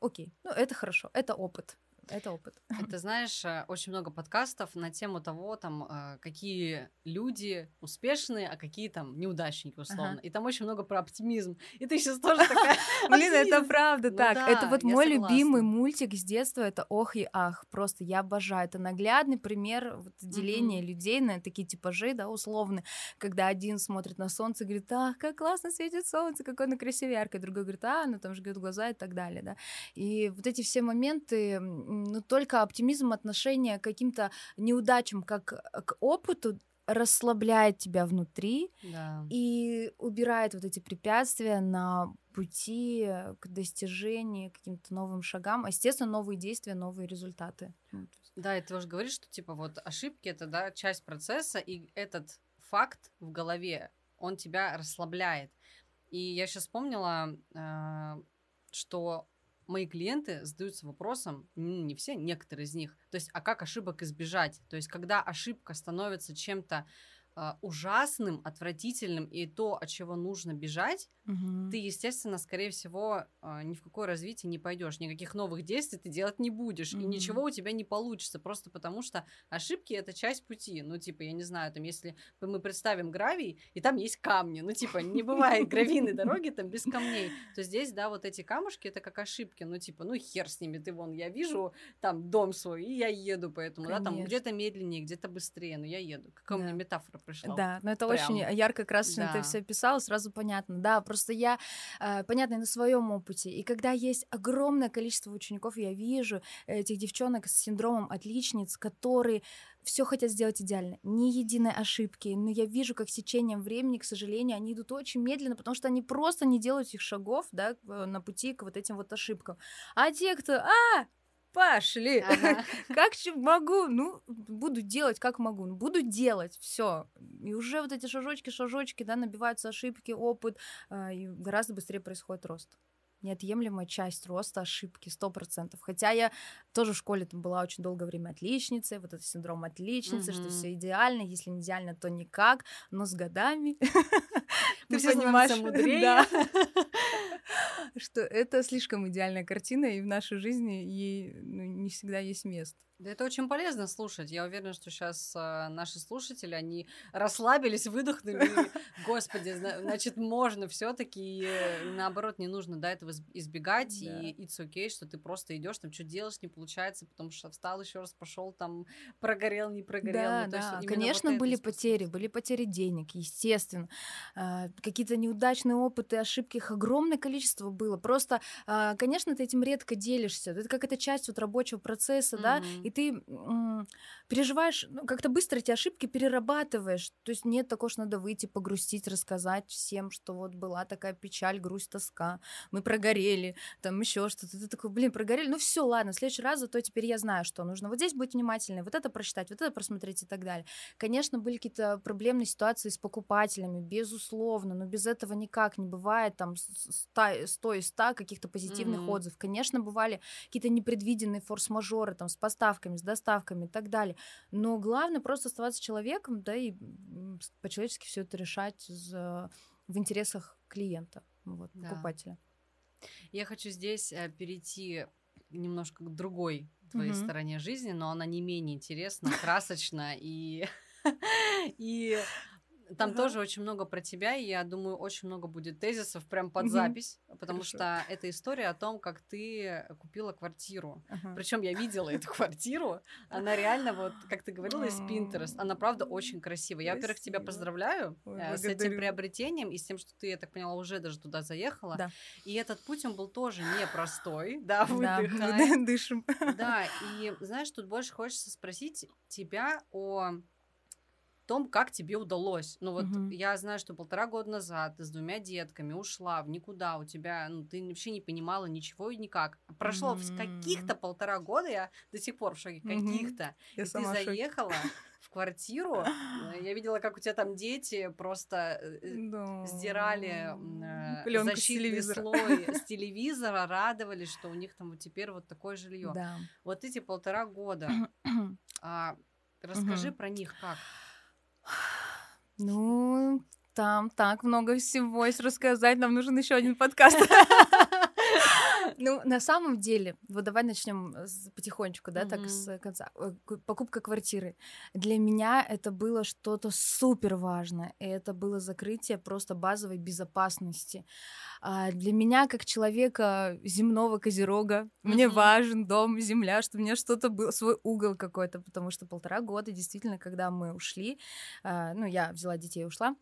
окей, 0.00 0.32
ну, 0.44 0.50
это 0.50 0.74
хорошо, 0.74 1.10
это 1.12 1.34
опыт. 1.34 1.76
Это 2.10 2.32
опыт. 2.32 2.54
Это, 2.68 2.98
знаешь, 2.98 3.44
э, 3.44 3.64
очень 3.68 3.92
много 3.92 4.10
подкастов 4.10 4.74
на 4.74 4.90
тему 4.90 5.20
того, 5.20 5.56
там, 5.56 5.84
э, 5.84 6.18
какие 6.20 6.88
люди 7.04 7.68
успешные, 7.80 8.48
а 8.48 8.56
какие 8.56 8.88
там 8.88 9.18
неудачники, 9.18 9.78
условно. 9.78 10.12
Ага. 10.12 10.20
И 10.20 10.30
там 10.30 10.44
очень 10.44 10.64
много 10.64 10.82
про 10.82 11.00
оптимизм. 11.00 11.56
И 11.78 11.86
ты 11.86 11.98
сейчас 11.98 12.20
тоже 12.20 12.46
такая... 12.46 12.76
Блин, 13.10 13.32
это 13.32 13.62
правда 13.62 14.10
ну 14.10 14.16
так. 14.16 14.36
Это 14.48 14.66
вот 14.68 14.82
мой 14.82 15.06
любимый 15.06 15.62
мультик 15.62 16.14
с 16.14 16.24
детства, 16.24 16.62
это 16.62 16.86
«Ох 16.88 17.16
и 17.16 17.28
ах». 17.32 17.64
Просто 17.70 18.04
я 18.04 18.20
обожаю. 18.20 18.66
Это 18.66 18.78
наглядный 18.78 19.38
пример 19.38 19.98
деления 20.20 20.82
людей 20.82 21.20
на 21.20 21.40
такие 21.40 21.66
типажи, 21.66 22.14
да, 22.14 22.28
условно. 22.28 22.82
Когда 23.18 23.46
один 23.46 23.78
смотрит 23.78 24.18
на 24.18 24.28
солнце 24.28 24.64
и 24.64 24.66
говорит, 24.66 24.90
ах, 24.92 25.18
как 25.18 25.36
классно 25.36 25.70
светит 25.70 26.06
солнце, 26.06 26.44
какое 26.44 26.66
оно 26.66 26.76
яркое. 26.76 27.40
Другой 27.40 27.62
говорит, 27.62 27.84
а, 27.84 28.06
ну 28.06 28.18
там 28.18 28.34
жгет 28.34 28.58
глаза 28.58 28.90
и 28.90 28.94
так 28.94 29.14
далее, 29.14 29.42
да. 29.42 29.56
И 29.94 30.30
вот 30.30 30.46
эти 30.46 30.62
все 30.62 30.82
моменты 30.82 31.60
ну, 32.04 32.22
только 32.22 32.62
оптимизм 32.62 33.12
отношения 33.12 33.78
к 33.78 33.84
каким-то 33.84 34.30
неудачам, 34.56 35.22
как 35.22 35.52
э, 35.52 35.82
к 35.82 35.96
опыту, 36.00 36.58
расслабляет 36.88 37.76
тебя 37.76 38.06
внутри 38.06 38.72
да. 38.82 39.26
и 39.28 39.92
убирает 39.98 40.54
вот 40.54 40.64
эти 40.64 40.80
препятствия 40.80 41.60
на 41.60 42.14
пути 42.32 43.06
к 43.40 43.48
достижению, 43.48 44.50
каким-то 44.50 44.94
новым 44.94 45.20
шагам, 45.20 45.66
а, 45.66 45.68
естественно, 45.68 46.10
новые 46.10 46.38
действия, 46.38 46.74
новые 46.74 47.06
результаты. 47.06 47.74
Ну, 47.92 48.06
да, 48.36 48.56
и 48.56 48.62
ты 48.62 48.74
уже 48.74 48.88
говоришь, 48.88 49.12
что 49.12 49.28
типа 49.28 49.54
вот 49.54 49.78
ошибки 49.84 50.30
это 50.30 50.46
да 50.46 50.70
часть 50.70 51.04
процесса, 51.04 51.58
и 51.58 51.90
этот 51.94 52.40
факт 52.70 53.12
в 53.20 53.30
голове 53.32 53.90
он 54.16 54.36
тебя 54.36 54.76
расслабляет. 54.78 55.50
И 56.08 56.18
я 56.18 56.46
сейчас 56.46 56.62
вспомнила, 56.62 57.36
э, 57.54 58.22
что 58.70 59.28
мои 59.68 59.86
клиенты 59.86 60.44
задаются 60.44 60.86
вопросом, 60.86 61.48
не 61.54 61.94
все, 61.94 62.14
некоторые 62.14 62.64
из 62.64 62.74
них, 62.74 62.96
то 63.10 63.16
есть, 63.16 63.30
а 63.32 63.40
как 63.40 63.62
ошибок 63.62 64.02
избежать? 64.02 64.60
То 64.68 64.76
есть, 64.76 64.88
когда 64.88 65.22
ошибка 65.22 65.74
становится 65.74 66.34
чем-то 66.34 66.86
а, 67.34 67.56
ужасным, 67.60 68.40
отвратительным 68.44 69.26
и 69.26 69.46
то, 69.46 69.74
от 69.74 69.88
чего 69.88 70.16
нужно 70.16 70.54
бежать, 70.54 71.08
угу. 71.28 71.70
ты, 71.70 71.76
естественно, 71.76 72.38
скорее 72.38 72.70
всего, 72.70 73.24
а, 73.40 73.62
ни 73.62 73.74
в 73.74 73.82
какое 73.82 74.06
развитие 74.06 74.50
не 74.50 74.58
пойдешь, 74.58 74.98
никаких 74.98 75.34
новых 75.34 75.62
действий 75.62 75.98
ты 75.98 76.08
делать 76.08 76.38
не 76.38 76.50
будешь, 76.50 76.94
угу. 76.94 77.02
и 77.02 77.06
ничего 77.06 77.44
у 77.44 77.50
тебя 77.50 77.72
не 77.72 77.84
получится, 77.84 78.38
просто 78.38 78.70
потому 78.70 79.02
что 79.02 79.24
ошибки 79.50 79.92
это 79.92 80.12
часть 80.12 80.46
пути. 80.46 80.82
Ну, 80.82 80.98
типа, 80.98 81.22
я 81.22 81.32
не 81.32 81.44
знаю, 81.44 81.72
там, 81.72 81.82
если 81.82 82.16
мы 82.40 82.58
представим 82.58 83.10
гравий, 83.10 83.60
и 83.74 83.80
там 83.80 83.96
есть 83.96 84.16
камни, 84.16 84.62
ну, 84.62 84.72
типа, 84.72 84.98
не 84.98 85.22
бывает 85.22 85.68
гравийной 85.68 86.14
дороги 86.14 86.50
там 86.50 86.68
без 86.68 86.84
камней, 86.84 87.30
то 87.54 87.62
здесь, 87.62 87.92
да, 87.92 88.08
вот 88.08 88.24
эти 88.24 88.42
камушки 88.42 88.88
это 88.88 89.00
как 89.00 89.18
ошибки, 89.18 89.64
ну, 89.64 89.78
типа, 89.78 90.04
ну, 90.04 90.16
хер 90.16 90.48
с 90.48 90.60
ними, 90.60 90.78
ты 90.78 90.92
вон, 90.92 91.12
я 91.12 91.28
вижу 91.28 91.72
там 92.00 92.30
дом 92.30 92.52
свой, 92.52 92.84
и 92.84 92.96
я 92.96 93.08
еду 93.08 93.50
поэтому, 93.50 93.88
Конечно. 93.88 94.04
да, 94.04 94.10
там 94.10 94.24
где-то 94.24 94.52
медленнее, 94.52 95.02
где-то 95.02 95.28
быстрее, 95.28 95.78
но 95.78 95.84
я 95.84 95.98
еду. 95.98 96.30
Какая 96.34 96.58
да. 96.58 96.62
у 96.62 96.66
меня 96.66 96.76
метафора 96.76 97.18
пришла. 97.18 97.54
Да, 97.54 97.80
но 97.82 97.92
это 97.92 98.08
Прям. 98.08 98.24
очень 98.24 98.38
ярко, 98.56 98.84
красочно 98.84 99.24
да. 99.24 99.32
ты 99.34 99.42
все 99.42 99.60
писала, 99.60 99.98
сразу 99.98 100.30
понятно. 100.30 100.78
Да, 100.78 101.00
просто 101.00 101.17
я, 101.32 101.58
э, 102.00 102.24
понятно, 102.24 102.58
на 102.58 102.66
своем 102.66 103.10
опыте. 103.10 103.50
И 103.50 103.62
когда 103.62 103.92
есть 103.92 104.26
огромное 104.30 104.88
количество 104.88 105.32
учеников, 105.32 105.76
я 105.76 105.92
вижу 105.92 106.40
этих 106.66 106.98
девчонок 106.98 107.46
с 107.46 107.56
синдромом 107.56 108.10
отличниц, 108.10 108.76
которые 108.76 109.42
все 109.82 110.04
хотят 110.04 110.30
сделать 110.30 110.60
идеально, 110.60 110.98
ни 111.02 111.30
единой 111.30 111.72
ошибки, 111.72 112.28
но 112.28 112.50
я 112.50 112.66
вижу, 112.66 112.94
как 112.94 113.08
с 113.08 113.12
течением 113.14 113.62
времени, 113.62 113.98
к 113.98 114.04
сожалению, 114.04 114.56
они 114.56 114.74
идут 114.74 114.92
очень 114.92 115.22
медленно, 115.22 115.56
потому 115.56 115.74
что 115.74 115.88
они 115.88 116.02
просто 116.02 116.46
не 116.46 116.60
делают 116.60 116.88
этих 116.88 117.00
шагов, 117.00 117.46
да, 117.52 117.76
на 117.82 118.20
пути 118.20 118.52
к 118.54 118.62
вот 118.62 118.76
этим 118.76 118.96
вот 118.96 119.12
ошибкам. 119.12 119.56
А 119.94 120.12
те, 120.12 120.36
кто, 120.36 120.54
а, 120.54 121.06
пошли. 121.52 122.20
Ага. 122.20 122.64
Как 122.88 123.12
могу? 123.36 123.86
Ну, 123.86 124.22
буду 124.26 124.82
делать, 124.82 125.18
как 125.18 125.38
могу. 125.38 125.66
Ну, 125.66 125.74
буду 125.74 126.02
делать, 126.02 126.56
все. 126.60 127.08
И 127.42 127.54
уже 127.54 127.82
вот 127.82 127.92
эти 127.92 128.06
шажочки, 128.06 128.50
шажочки, 128.50 129.02
да, 129.02 129.16
набиваются 129.16 129.68
ошибки, 129.68 130.12
опыт, 130.12 130.58
э, 130.90 131.14
и 131.14 131.26
гораздо 131.26 131.74
быстрее 131.74 132.00
происходит 132.00 132.46
рост. 132.46 132.78
Неотъемлемая 133.22 133.86
часть 133.86 134.26
роста 134.28 134.60
ошибки, 134.60 135.08
сто 135.08 135.30
процентов. 135.30 135.80
Хотя 135.80 136.10
я 136.10 136.30
тоже 136.72 136.92
в 136.92 136.96
школе 136.96 137.26
там 137.26 137.42
была 137.42 137.62
очень 137.62 137.82
долгое 137.82 138.06
время 138.06 138.30
отличницей, 138.30 138.98
вот 138.98 139.12
этот 139.12 139.24
синдром 139.24 139.64
отличницы, 139.64 140.30
mm-hmm. 140.30 140.34
что 140.34 140.50
все 140.50 140.72
идеально, 140.74 141.22
если 141.22 141.50
не 141.50 141.60
идеально, 141.60 141.96
то 141.96 142.08
никак, 142.08 142.64
но 142.92 143.06
с 143.06 143.14
годами 143.14 143.76
ты 144.88 145.00
понимаешь, 145.00 145.50
да, 146.02 146.26
что 147.96 148.20
это 148.20 148.62
слишком 148.62 149.08
идеальная 149.08 149.44
картина, 149.44 149.86
и 149.86 150.00
в 150.00 150.06
нашей 150.06 150.38
жизни 150.38 150.84
ей 150.84 151.34
ну, 151.42 151.62
не 151.64 151.90
всегда 151.90 152.18
есть 152.18 152.44
место. 152.44 152.78
Да 152.98 153.10
это 153.10 153.24
очень 153.24 153.48
полезно 153.48 153.86
слушать. 153.86 154.32
Я 154.32 154.44
уверена, 154.44 154.72
что 154.72 154.90
сейчас 154.90 155.36
э, 155.36 155.38
а, 155.38 155.68
наши 155.68 156.00
слушатели, 156.00 156.52
они 156.52 156.88
расслабились, 157.12 157.86
выдохнули. 157.86 158.40
Господи, 159.06 159.52
значит, 159.52 160.16
можно 160.16 160.66
все 160.66 160.92
таки 160.92 161.44
э, 161.44 161.92
наоборот, 161.92 162.40
не 162.40 162.48
нужно 162.48 162.76
да, 162.76 162.90
этого 162.90 163.12
избегать, 163.34 163.96
да. 164.04 164.20
и 164.20 164.34
it's 164.34 164.58
okay, 164.58 164.88
что 164.88 165.06
ты 165.06 165.16
просто 165.16 165.56
идешь, 165.56 165.78
там 165.78 165.92
что 165.92 166.02
делаешь, 166.02 166.42
не 166.42 166.48
получается, 166.48 167.06
потому 167.06 167.30
что 167.30 167.50
встал 167.50 167.80
еще 167.80 168.00
раз, 168.00 168.14
пошел 168.14 168.52
там, 168.52 168.84
прогорел, 169.20 169.70
не 169.70 169.84
прогорел. 169.84 170.30
Да, 170.30 170.44
ну, 170.46 170.50
да. 170.50 170.80
Конечно, 170.84 171.30
вот 171.30 171.38
были 171.38 171.54
потери, 171.54 172.06
были 172.06 172.26
потери 172.26 172.64
денег, 172.64 173.12
естественно. 173.12 173.88
Какие-то 174.82 175.16
неудачные 175.16 175.76
опыты, 175.76 176.16
ошибки, 176.16 176.58
их 176.58 176.70
огромное 176.70 177.18
количество 177.18 177.70
было. 177.70 177.96
Просто, 177.96 178.40
а, 178.66 178.94
конечно, 178.96 179.34
ты 179.34 179.44
этим 179.44 179.62
редко 179.62 179.94
делишься. 179.94 180.52
Это 180.52 180.68
как 180.68 180.84
это 180.84 180.96
часть 180.96 181.28
вот 181.28 181.38
рабочего 181.38 181.78
процесса, 181.78 182.36
mm-hmm. 182.36 182.42
да, 182.42 182.62
и 182.82 182.90
ты 182.90 183.22
переживаешь, 184.28 184.86
ну, 184.90 185.06
как-то 185.06 185.28
быстро 185.28 185.58
эти 185.58 185.70
ошибки 185.70 186.06
перерабатываешь. 186.06 187.12
То 187.22 187.30
есть 187.30 187.44
нет 187.44 187.68
такого, 187.68 187.90
что 187.90 188.02
надо 188.02 188.18
выйти, 188.18 188.46
погрустить, 188.46 189.08
рассказать 189.08 189.68
всем, 189.68 190.10
что 190.10 190.34
вот 190.34 190.54
была 190.54 190.84
такая 190.84 191.14
печаль, 191.14 191.58
грусть, 191.58 191.90
тоска, 191.90 192.40
мы 192.70 192.82
прогорели, 192.82 193.56
там 193.80 194.00
еще 194.00 194.28
что-то. 194.28 194.58
Ты 194.58 194.68
такой, 194.68 194.90
блин, 194.90 195.12
прогорели, 195.12 195.48
ну 195.48 195.58
все, 195.58 195.84
ладно, 195.84 196.12
в 196.12 196.14
следующий 196.14 196.42
раз, 196.42 196.60
зато 196.60 196.80
теперь 196.80 197.06
я 197.06 197.18
знаю, 197.18 197.44
что 197.44 197.64
нужно. 197.64 197.88
Вот 197.88 197.96
здесь 197.96 198.14
быть 198.14 198.34
внимательной, 198.34 198.82
вот 198.82 198.94
это 198.94 199.10
прочитать, 199.10 199.50
вот 199.50 199.60
это 199.60 199.70
просмотреть 199.70 200.22
и 200.22 200.26
так 200.26 200.44
далее. 200.44 200.66
Конечно, 200.96 201.38
были 201.38 201.56
какие-то 201.56 201.98
проблемные 201.98 202.46
ситуации 202.46 202.88
с 202.88 202.98
покупателями, 202.98 203.80
безусловно, 203.80 204.67
но 204.74 204.86
без 204.86 205.06
этого 205.06 205.32
никак 205.32 205.78
не 205.78 205.86
бывает 205.86 206.36
там 206.36 206.56
100, 206.56 207.46
100 207.46 207.74
из 207.74 207.88
100 207.88 208.14
каких-то 208.14 208.48
позитивных 208.48 209.00
mm-hmm. 209.00 209.10
отзывов. 209.10 209.38
Конечно, 209.38 209.80
бывали 209.80 210.20
какие-то 210.46 210.68
непредвиденные 210.68 211.40
форс-мажоры 211.40 212.14
там 212.14 212.28
с 212.28 212.36
поставками 212.36 212.96
с 212.96 213.02
доставками 213.02 213.66
и 213.66 213.68
так 213.68 213.90
далее. 213.90 214.16
Но 214.50 214.78
главное 214.78 215.20
просто 215.20 215.48
оставаться 215.48 215.80
человеком, 215.80 216.42
да, 216.42 216.54
и 216.54 216.74
по-человечески 217.60 218.06
все 218.06 218.22
это 218.22 218.36
решать 218.36 218.88
в 218.88 219.96
интересах 219.96 220.56
клиента, 220.68 221.22
вот, 221.44 221.70
да. 221.74 221.88
покупателя. 221.88 222.38
Я 223.32 223.44
хочу 223.44 223.70
здесь 223.70 224.12
э, 224.12 224.28
перейти 224.28 225.06
немножко 225.50 226.04
к 226.04 226.14
другой 226.14 226.68
твоей 226.90 227.12
mm-hmm. 227.12 227.24
стороне 227.24 227.58
жизни, 227.58 227.92
но 227.92 228.10
она 228.10 228.26
не 228.26 228.40
менее 228.40 228.76
интересна, 228.76 229.30
красочна 229.40 230.14
и 230.16 230.66
и 231.78 232.18
там 232.96 233.10
ага. 233.10 233.16
тоже 233.16 233.40
очень 233.40 233.62
много 233.62 233.84
про 233.84 234.00
тебя, 234.00 234.34
и 234.36 234.44
я 234.44 234.64
думаю, 234.64 234.96
очень 234.96 235.28
много 235.28 235.48
будет 235.48 235.80
тезисов 235.80 236.26
прям 236.26 236.50
под 236.50 236.64
угу. 236.64 236.72
запись, 236.72 237.20
потому 237.40 237.60
Хорошо. 237.60 237.76
что 237.76 238.04
это 238.08 238.30
история 238.30 238.68
о 238.68 238.74
том, 238.74 238.98
как 238.98 239.20
ты 239.20 239.86
купила 239.98 240.32
квартиру. 240.32 241.02
Ага. 241.08 241.34
Причем 241.34 241.60
я 241.62 241.74
видела 241.74 242.10
эту 242.10 242.28
квартиру, 242.28 243.00
она 243.28 243.56
реально 243.56 243.92
вот, 243.92 244.12
как 244.28 244.42
ты 244.42 244.52
говорила, 244.52 244.84
из 244.84 245.00
Pinterest, 245.00 245.54
она 245.58 245.74
правда 245.74 246.04
очень 246.04 246.40
красивая. 246.40 246.84
Я, 246.84 246.94
во-первых, 246.94 247.20
тебя 247.20 247.40
поздравляю 247.40 248.18
Ой, 248.24 248.40
э, 248.40 248.56
с 248.56 248.64
этим 248.64 248.96
приобретением 248.96 249.70
и 249.70 249.78
с 249.78 249.84
тем, 249.84 249.98
что 249.98 250.14
ты, 250.18 250.28
я 250.28 250.36
так 250.36 250.52
поняла, 250.52 250.74
уже 250.74 251.00
даже 251.00 251.18
туда 251.18 251.42
заехала. 251.42 251.96
Да. 251.96 252.10
И 252.44 252.54
этот 252.54 252.82
путь, 252.84 253.04
он 253.04 253.16
был 253.16 253.28
тоже 253.28 253.62
непростой, 253.80 254.60
да, 254.62 254.84
выдыхаем. 254.86 255.84
дышим. 255.84 256.24
Да, 256.56 256.86
и 257.12 257.32
знаешь, 257.40 257.70
тут 257.70 257.86
больше 257.86 258.12
хочется 258.12 258.50
спросить 258.50 259.06
тебя 259.28 259.82
о 259.90 260.32
том, 261.48 261.66
как 261.68 261.90
тебе 261.90 262.16
удалось. 262.16 262.76
Ну 262.80 262.92
вот 262.92 263.06
угу. 263.06 263.30
я 263.30 263.56
знаю, 263.56 263.78
что 263.78 263.94
полтора 263.94 264.26
года 264.26 264.50
назад 264.50 264.98
ты 264.98 265.04
с 265.04 265.10
двумя 265.10 265.38
детками 265.40 265.94
ушла 265.94 266.42
в 266.42 266.48
никуда, 266.50 266.98
у 266.98 267.04
тебя, 267.04 267.48
ну 267.48 267.64
ты 267.64 267.82
вообще 267.82 268.10
не 268.10 268.20
понимала 268.20 268.66
ничего 268.66 269.10
и 269.10 269.16
никак. 269.16 269.58
Прошло 269.78 270.12
угу. 270.12 270.20
каких-то 270.36 270.94
полтора 270.94 271.40
года, 271.40 271.68
я 271.68 271.90
до 272.12 272.18
сих 272.18 272.36
пор 272.36 272.54
в 272.54 272.58
шоке, 272.58 272.82
каких-то. 272.82 273.54
Угу. 273.76 273.82
И 273.82 273.84
ты 273.84 274.24
заехала 274.24 274.74
в 275.20 275.30
квартиру, 275.30 276.04
э, 276.04 276.62
я 276.62 276.74
видела, 276.74 277.00
как 277.00 277.16
у 277.16 277.20
тебя 277.20 277.34
там 277.34 277.56
дети 277.56 278.08
просто 278.16 278.78
э, 278.80 278.98
да. 279.30 279.66
сдирали 279.66 280.54
э, 281.26 281.44
защитный 281.44 282.02
с 282.02 282.12
слой 282.12 282.66
с 282.74 282.84
телевизора, 282.84 283.66
радовались, 283.66 284.32
что 284.32 284.48
у 284.48 284.54
них 284.54 284.76
там 284.76 284.90
вот 284.90 284.98
теперь 284.98 285.30
вот 285.30 285.48
такое 285.48 285.76
жилье. 285.76 286.12
Да. 286.14 286.36
Вот 286.62 286.84
эти 286.84 286.98
полтора 286.98 287.46
года. 287.46 287.90
а, 288.82 289.16
расскажи 289.62 290.10
угу. 290.10 290.18
про 290.18 290.28
них 290.28 290.54
как. 290.60 290.76
Ну, 292.58 293.44
там 293.74 294.10
так 294.10 294.42
много 294.42 294.76
всего 294.78 295.26
есть 295.26 295.40
рассказать. 295.40 295.98
Нам 295.98 296.14
нужен 296.14 296.36
еще 296.36 296.54
один 296.54 296.74
подкаст. 296.76 297.18
Ну, 299.08 299.20
на 299.24 299.40
самом 299.40 299.80
деле, 299.80 300.16
вот 300.28 300.44
давай 300.44 300.62
начнем 300.62 301.14
потихонечку, 301.54 302.10
да, 302.10 302.24
так 302.24 302.48
с 302.48 302.78
конца. 302.78 303.10
Э, 303.16 303.32
покупка 303.66 304.00
квартиры. 304.00 304.54
Для 304.94 305.18
меня 305.18 305.64
это 305.66 305.90
было 305.90 306.24
что-то 306.24 306.70
супер 306.70 307.36
важное. 307.36 307.94
И 308.00 308.06
это 308.06 308.34
было 308.34 308.60
закрытие 308.60 309.18
просто 309.18 309.54
базовой 309.54 309.98
безопасности. 309.98 311.04
А 311.60 311.90
для 311.92 312.12
меня, 312.12 312.46
как 312.46 312.64
человека 312.64 313.58
земного 313.64 314.18
козерога, 314.18 314.88
мне 315.02 315.28
важен 315.28 315.86
дом, 315.86 316.20
земля, 316.20 316.62
чтобы 316.62 316.82
у 316.82 316.84
меня 316.84 316.96
что-то 316.96 317.30
было, 317.30 317.50
свой 317.50 317.78
угол 317.82 318.14
какой-то, 318.14 318.60
потому 318.60 318.90
что 318.90 319.06
полтора 319.06 319.40
года, 319.40 319.72
действительно, 319.72 320.18
когда 320.18 320.50
мы 320.50 320.74
ушли, 320.74 321.18
а, 321.62 321.94
ну, 321.94 322.06
я 322.06 322.32
взяла 322.32 322.56
детей 322.58 322.82
и 322.82 322.84
ушла, 322.86 323.16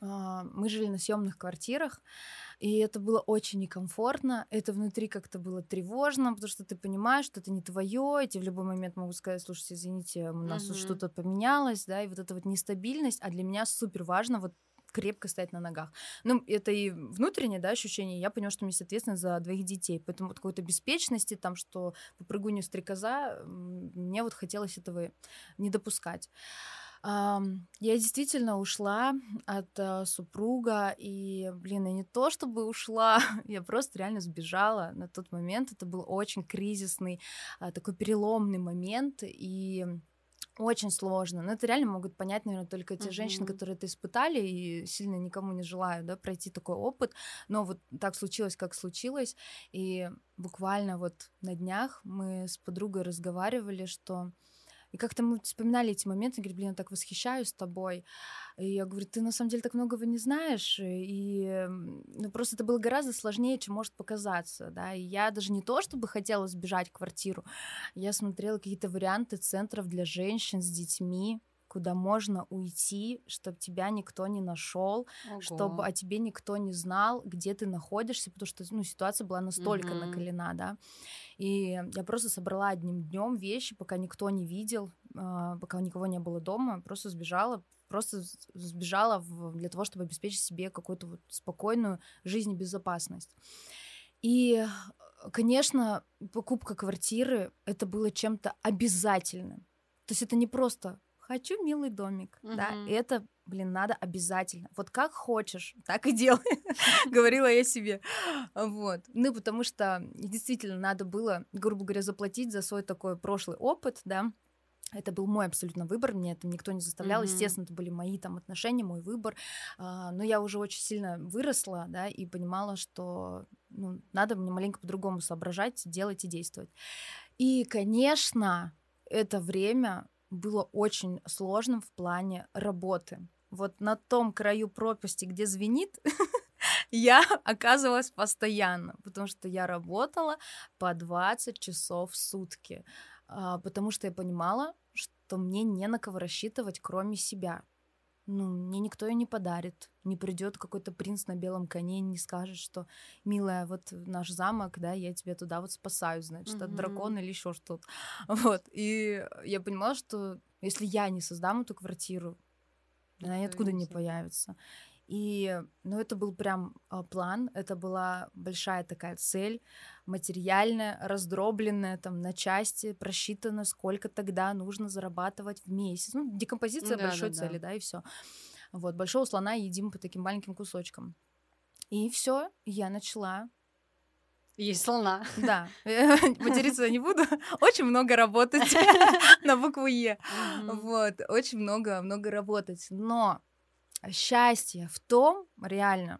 мы 0.00 0.68
жили 0.68 0.86
на 0.86 0.98
съемных 0.98 1.38
квартирах, 1.38 2.00
и 2.58 2.78
это 2.78 3.00
было 3.00 3.20
очень 3.20 3.60
некомфортно. 3.60 4.46
Это 4.50 4.72
внутри 4.72 5.08
как-то 5.08 5.38
было 5.38 5.62
тревожно, 5.62 6.34
потому 6.34 6.48
что 6.48 6.64
ты 6.64 6.76
понимаешь, 6.76 7.26
что 7.26 7.40
это 7.40 7.50
не 7.50 7.62
твое, 7.62 8.20
и 8.24 8.28
тебе 8.28 8.42
в 8.42 8.46
любой 8.46 8.64
момент 8.64 8.96
могут 8.96 9.16
сказать, 9.16 9.42
слушайте, 9.42 9.74
извините, 9.74 10.30
у 10.30 10.42
нас 10.42 10.68
uh-huh. 10.70 10.74
что-то 10.74 11.08
поменялось, 11.08 11.84
да, 11.86 12.02
и 12.02 12.06
вот 12.06 12.18
эта 12.18 12.34
вот 12.34 12.44
нестабильность, 12.44 13.20
а 13.22 13.30
для 13.30 13.42
меня 13.42 13.66
супер 13.66 14.04
важно 14.04 14.40
вот 14.40 14.54
крепко 14.94 15.28
стоять 15.28 15.52
на 15.52 15.60
ногах. 15.60 15.92
Ну, 16.22 16.42
это 16.46 16.70
и 16.70 16.90
внутреннее, 16.90 17.58
да, 17.58 17.70
ощущение. 17.70 18.20
Я 18.20 18.30
поняла, 18.30 18.50
что 18.50 18.64
мне 18.64 18.74
ответственность 18.80 19.22
за 19.22 19.40
двоих 19.40 19.64
детей. 19.64 20.00
Поэтому 20.00 20.28
вот 20.28 20.36
какой-то 20.36 20.62
беспечности, 20.62 21.34
там, 21.34 21.56
что 21.56 21.94
попрыгунью 22.16 22.62
стрекоза, 22.62 23.42
мне 23.44 24.22
вот 24.22 24.34
хотелось 24.34 24.78
этого 24.78 25.10
не 25.58 25.68
допускать. 25.68 26.30
Я 27.04 27.98
действительно 27.98 28.58
ушла 28.58 29.12
от 29.44 29.78
э, 29.78 30.06
супруга, 30.06 30.94
и, 30.96 31.50
блин, 31.54 31.84
я 31.84 31.92
не 31.92 32.04
то 32.04 32.30
чтобы 32.30 32.64
ушла, 32.64 33.18
я 33.44 33.62
просто 33.62 33.98
реально 33.98 34.20
сбежала 34.20 34.92
на 34.94 35.06
тот 35.08 35.30
момент. 35.30 35.70
Это 35.70 35.84
был 35.84 36.02
очень 36.06 36.42
кризисный, 36.42 37.20
а, 37.60 37.72
такой 37.72 37.94
переломный 37.94 38.58
момент, 38.58 39.22
и 39.22 39.84
очень 40.58 40.90
сложно. 40.90 41.42
Но 41.42 41.52
это 41.52 41.66
реально 41.66 41.88
могут 41.92 42.16
понять, 42.16 42.46
наверное, 42.46 42.68
только 42.68 42.96
те 42.96 43.08
uh-huh. 43.08 43.12
женщины, 43.12 43.44
которые 43.44 43.76
это 43.76 43.86
испытали, 43.86 44.40
и 44.40 44.86
сильно 44.86 45.16
никому 45.16 45.52
не 45.52 45.62
желаю, 45.62 46.04
да, 46.04 46.16
пройти 46.16 46.50
такой 46.50 46.76
опыт. 46.76 47.12
Но 47.48 47.64
вот 47.64 47.80
так 48.00 48.14
случилось, 48.14 48.56
как 48.56 48.74
случилось. 48.74 49.36
И 49.72 50.08
буквально 50.36 50.96
вот 50.96 51.30
на 51.42 51.54
днях 51.54 52.00
мы 52.04 52.48
с 52.48 52.56
подругой 52.56 53.02
разговаривали, 53.02 53.84
что 53.84 54.32
и 54.94 54.96
как-то 54.96 55.24
мы 55.24 55.40
вспоминали 55.40 55.90
эти 55.90 56.06
моменты, 56.06 56.40
говорит, 56.40 56.56
блин, 56.56 56.68
я 56.68 56.74
так 56.74 56.92
восхищаюсь 56.92 57.52
тобой. 57.52 58.04
И 58.56 58.74
я 58.74 58.86
говорю, 58.86 59.06
ты 59.06 59.22
на 59.22 59.32
самом 59.32 59.48
деле 59.48 59.60
так 59.60 59.74
многого 59.74 60.06
не 60.06 60.18
знаешь, 60.18 60.78
и 60.80 61.66
ну, 61.68 62.30
просто 62.30 62.54
это 62.54 62.62
было 62.62 62.78
гораздо 62.78 63.12
сложнее, 63.12 63.58
чем 63.58 63.74
может 63.74 63.92
показаться, 63.94 64.70
да, 64.70 64.94
и 64.94 65.00
я 65.00 65.32
даже 65.32 65.50
не 65.50 65.62
то, 65.62 65.82
чтобы 65.82 66.06
хотела 66.06 66.46
сбежать 66.46 66.92
квартиру, 66.92 67.44
я 67.96 68.12
смотрела 68.12 68.58
какие-то 68.58 68.88
варианты 68.88 69.36
центров 69.36 69.88
для 69.88 70.04
женщин 70.04 70.62
с 70.62 70.68
детьми, 70.68 71.40
куда 71.74 71.92
можно 71.92 72.46
уйти, 72.50 73.20
чтобы 73.26 73.56
тебя 73.56 73.90
никто 73.90 74.28
не 74.28 74.40
нашел, 74.40 75.08
чтобы 75.40 75.84
о 75.84 75.90
тебе 75.90 76.18
никто 76.18 76.56
не 76.56 76.72
знал, 76.72 77.20
где 77.24 77.52
ты 77.52 77.66
находишься, 77.66 78.30
потому 78.30 78.46
что 78.46 78.64
ну, 78.70 78.84
ситуация 78.84 79.26
была 79.26 79.40
настолько 79.40 79.88
mm-hmm. 79.88 80.06
накалена, 80.06 80.54
да. 80.54 80.76
И 81.36 81.80
я 81.96 82.04
просто 82.04 82.28
собрала 82.28 82.68
одним 82.68 83.02
днем 83.02 83.36
вещи, 83.36 83.74
пока 83.74 83.96
никто 83.96 84.30
не 84.30 84.46
видел, 84.46 84.92
а, 85.16 85.56
пока 85.58 85.80
никого 85.80 86.06
не 86.06 86.20
было 86.20 86.40
дома, 86.40 86.80
просто 86.80 87.10
сбежала, 87.10 87.64
просто 87.88 88.22
сбежала 88.54 89.18
в, 89.18 89.56
для 89.56 89.68
того, 89.68 89.84
чтобы 89.84 90.04
обеспечить 90.04 90.42
себе 90.42 90.70
какую-то 90.70 91.08
вот 91.08 91.20
спокойную 91.26 91.98
жизнь 92.22 92.52
и 92.52 92.56
безопасность. 92.56 93.34
И, 94.22 94.64
конечно, 95.32 96.04
покупка 96.32 96.76
квартиры 96.76 97.50
это 97.64 97.84
было 97.84 98.12
чем-то 98.12 98.54
обязательным. 98.62 99.66
То 100.06 100.12
есть 100.12 100.22
это 100.22 100.36
не 100.36 100.46
просто 100.46 101.00
хочу 101.26 101.62
милый 101.62 101.90
домик, 101.90 102.38
угу. 102.42 102.54
да, 102.54 102.70
и 102.86 102.92
это, 102.92 103.26
блин, 103.46 103.72
надо 103.72 103.94
обязательно. 103.94 104.68
Вот 104.76 104.90
как 104.90 105.12
хочешь, 105.12 105.74
так 105.84 106.06
и 106.06 106.12
делай, 106.12 106.40
говорила 107.10 107.46
я 107.46 107.64
себе, 107.64 108.00
вот. 108.54 109.00
Ну, 109.12 109.34
потому 109.34 109.64
что 109.64 110.02
действительно 110.14 110.78
надо 110.78 111.04
было, 111.04 111.44
грубо 111.52 111.84
говоря, 111.84 112.02
заплатить 112.02 112.52
за 112.52 112.62
свой 112.62 112.82
такой 112.82 113.16
прошлый 113.16 113.56
опыт, 113.56 114.00
да, 114.04 114.32
это 114.92 115.12
был 115.12 115.26
мой 115.26 115.46
абсолютно 115.46 115.86
выбор, 115.86 116.14
мне 116.14 116.32
это 116.32 116.46
никто 116.46 116.70
не 116.70 116.80
заставлял. 116.80 117.22
Mm-hmm. 117.22 117.26
Естественно, 117.26 117.64
это 117.64 117.74
были 117.74 117.90
мои 117.90 118.16
там 118.18 118.36
отношения, 118.36 118.84
мой 118.84 119.00
выбор. 119.00 119.34
А, 119.76 120.12
но 120.12 120.22
я 120.22 120.40
уже 120.40 120.58
очень 120.58 120.80
сильно 120.80 121.18
выросла, 121.18 121.86
да, 121.88 122.06
и 122.06 122.26
понимала, 122.26 122.76
что 122.76 123.46
ну, 123.70 124.00
надо 124.12 124.36
мне 124.36 124.52
маленько 124.52 124.78
по-другому 124.78 125.20
соображать, 125.20 125.82
делать 125.84 126.24
и 126.24 126.28
действовать. 126.28 126.70
И, 127.38 127.64
конечно, 127.64 128.72
это 129.06 129.40
время 129.40 130.06
было 130.34 130.64
очень 130.72 131.20
сложным 131.26 131.80
в 131.80 131.90
плане 131.92 132.46
работы. 132.52 133.26
Вот 133.50 133.80
на 133.80 133.96
том 133.96 134.32
краю 134.32 134.68
пропасти, 134.68 135.24
где 135.26 135.46
звенит, 135.46 135.98
я 136.90 137.22
оказывалась 137.44 138.10
постоянно, 138.10 138.96
потому 139.04 139.26
что 139.26 139.48
я 139.48 139.66
работала 139.66 140.38
по 140.78 140.92
20 140.94 141.58
часов 141.58 142.12
в 142.12 142.16
сутки, 142.16 142.84
а, 143.28 143.58
потому 143.58 143.90
что 143.90 144.06
я 144.06 144.12
понимала, 144.12 144.74
что 144.92 145.38
мне 145.38 145.62
не 145.62 145.86
на 145.86 145.98
кого 145.98 146.18
рассчитывать, 146.18 146.80
кроме 146.80 147.16
себя 147.16 147.62
ну, 148.26 148.48
мне 148.48 148.80
никто 148.80 149.06
ее 149.06 149.14
не 149.14 149.26
подарит. 149.26 149.90
Не 150.02 150.16
придет 150.16 150.56
какой-то 150.58 150.92
принц 150.92 151.26
на 151.26 151.34
белом 151.34 151.66
коне 151.66 151.98
и 151.98 152.02
не 152.02 152.16
скажет, 152.16 152.56
что, 152.56 152.86
милая, 153.24 153.66
вот 153.66 153.88
наш 153.90 154.30
замок, 154.30 154.78
да, 154.78 154.92
я 154.92 155.12
тебя 155.12 155.34
туда 155.34 155.60
вот 155.60 155.72
спасаю, 155.72 156.22
значит, 156.22 156.56
mm-hmm. 156.56 156.64
от 156.64 156.74
дракона 156.74 157.18
или 157.18 157.28
еще 157.28 157.52
что-то. 157.52 157.86
Вот. 158.28 158.62
И 158.72 159.26
я 159.44 159.60
понимала, 159.60 159.94
что 159.94 160.38
если 160.60 160.86
я 160.86 161.08
не 161.10 161.20
создам 161.20 161.62
эту 161.62 161.74
квартиру, 161.74 162.38
она 163.22 163.38
ниоткуда 163.38 163.72
не 163.72 163.86
появится. 163.86 164.56
И, 165.06 165.60
ну, 165.82 166.00
это 166.00 166.16
был 166.16 166.34
прям 166.34 166.74
а, 166.88 167.02
план, 167.02 167.50
это 167.52 167.76
была 167.76 168.30
большая 168.32 168.84
такая 168.84 169.16
цель, 169.16 169.60
материальная, 170.06 170.98
раздробленная 171.02 171.98
там 171.98 172.22
на 172.22 172.32
части, 172.32 172.92
просчитана, 172.92 173.64
сколько 173.64 174.08
тогда 174.08 174.54
нужно 174.54 174.88
зарабатывать 174.88 175.60
в 175.64 175.70
месяц. 175.70 176.14
Ну, 176.14 176.30
декомпозиция 176.36 176.96
да, 176.96 177.04
большой 177.04 177.28
да, 177.28 177.34
цели, 177.34 177.58
да, 177.58 177.68
да 177.68 177.74
и 177.74 177.78
все. 177.80 178.02
Вот, 178.72 178.94
большого 178.94 179.26
слона 179.26 179.52
едим 179.52 179.90
по 179.90 179.98
таким 179.98 180.22
маленьким 180.22 180.54
кусочкам. 180.54 181.14
И 181.90 182.08
все, 182.08 182.50
я 182.64 182.88
начала 182.88 183.48
есть 184.56 184.84
слона. 184.84 185.24
Да. 185.36 185.68
Материться 186.38 186.88
не 186.88 187.00
буду. 187.00 187.24
Очень 187.60 187.86
много 187.86 188.14
работать 188.14 188.72
на 189.42 189.56
букву 189.56 189.86
Е. 189.86 190.16
Вот. 190.62 191.14
Очень 191.28 191.58
много, 191.58 192.00
много 192.02 192.30
работать. 192.30 192.86
Но 192.90 193.40
счастье 194.10 194.88
в 194.88 195.00
том, 195.00 195.46
реально, 195.62 196.18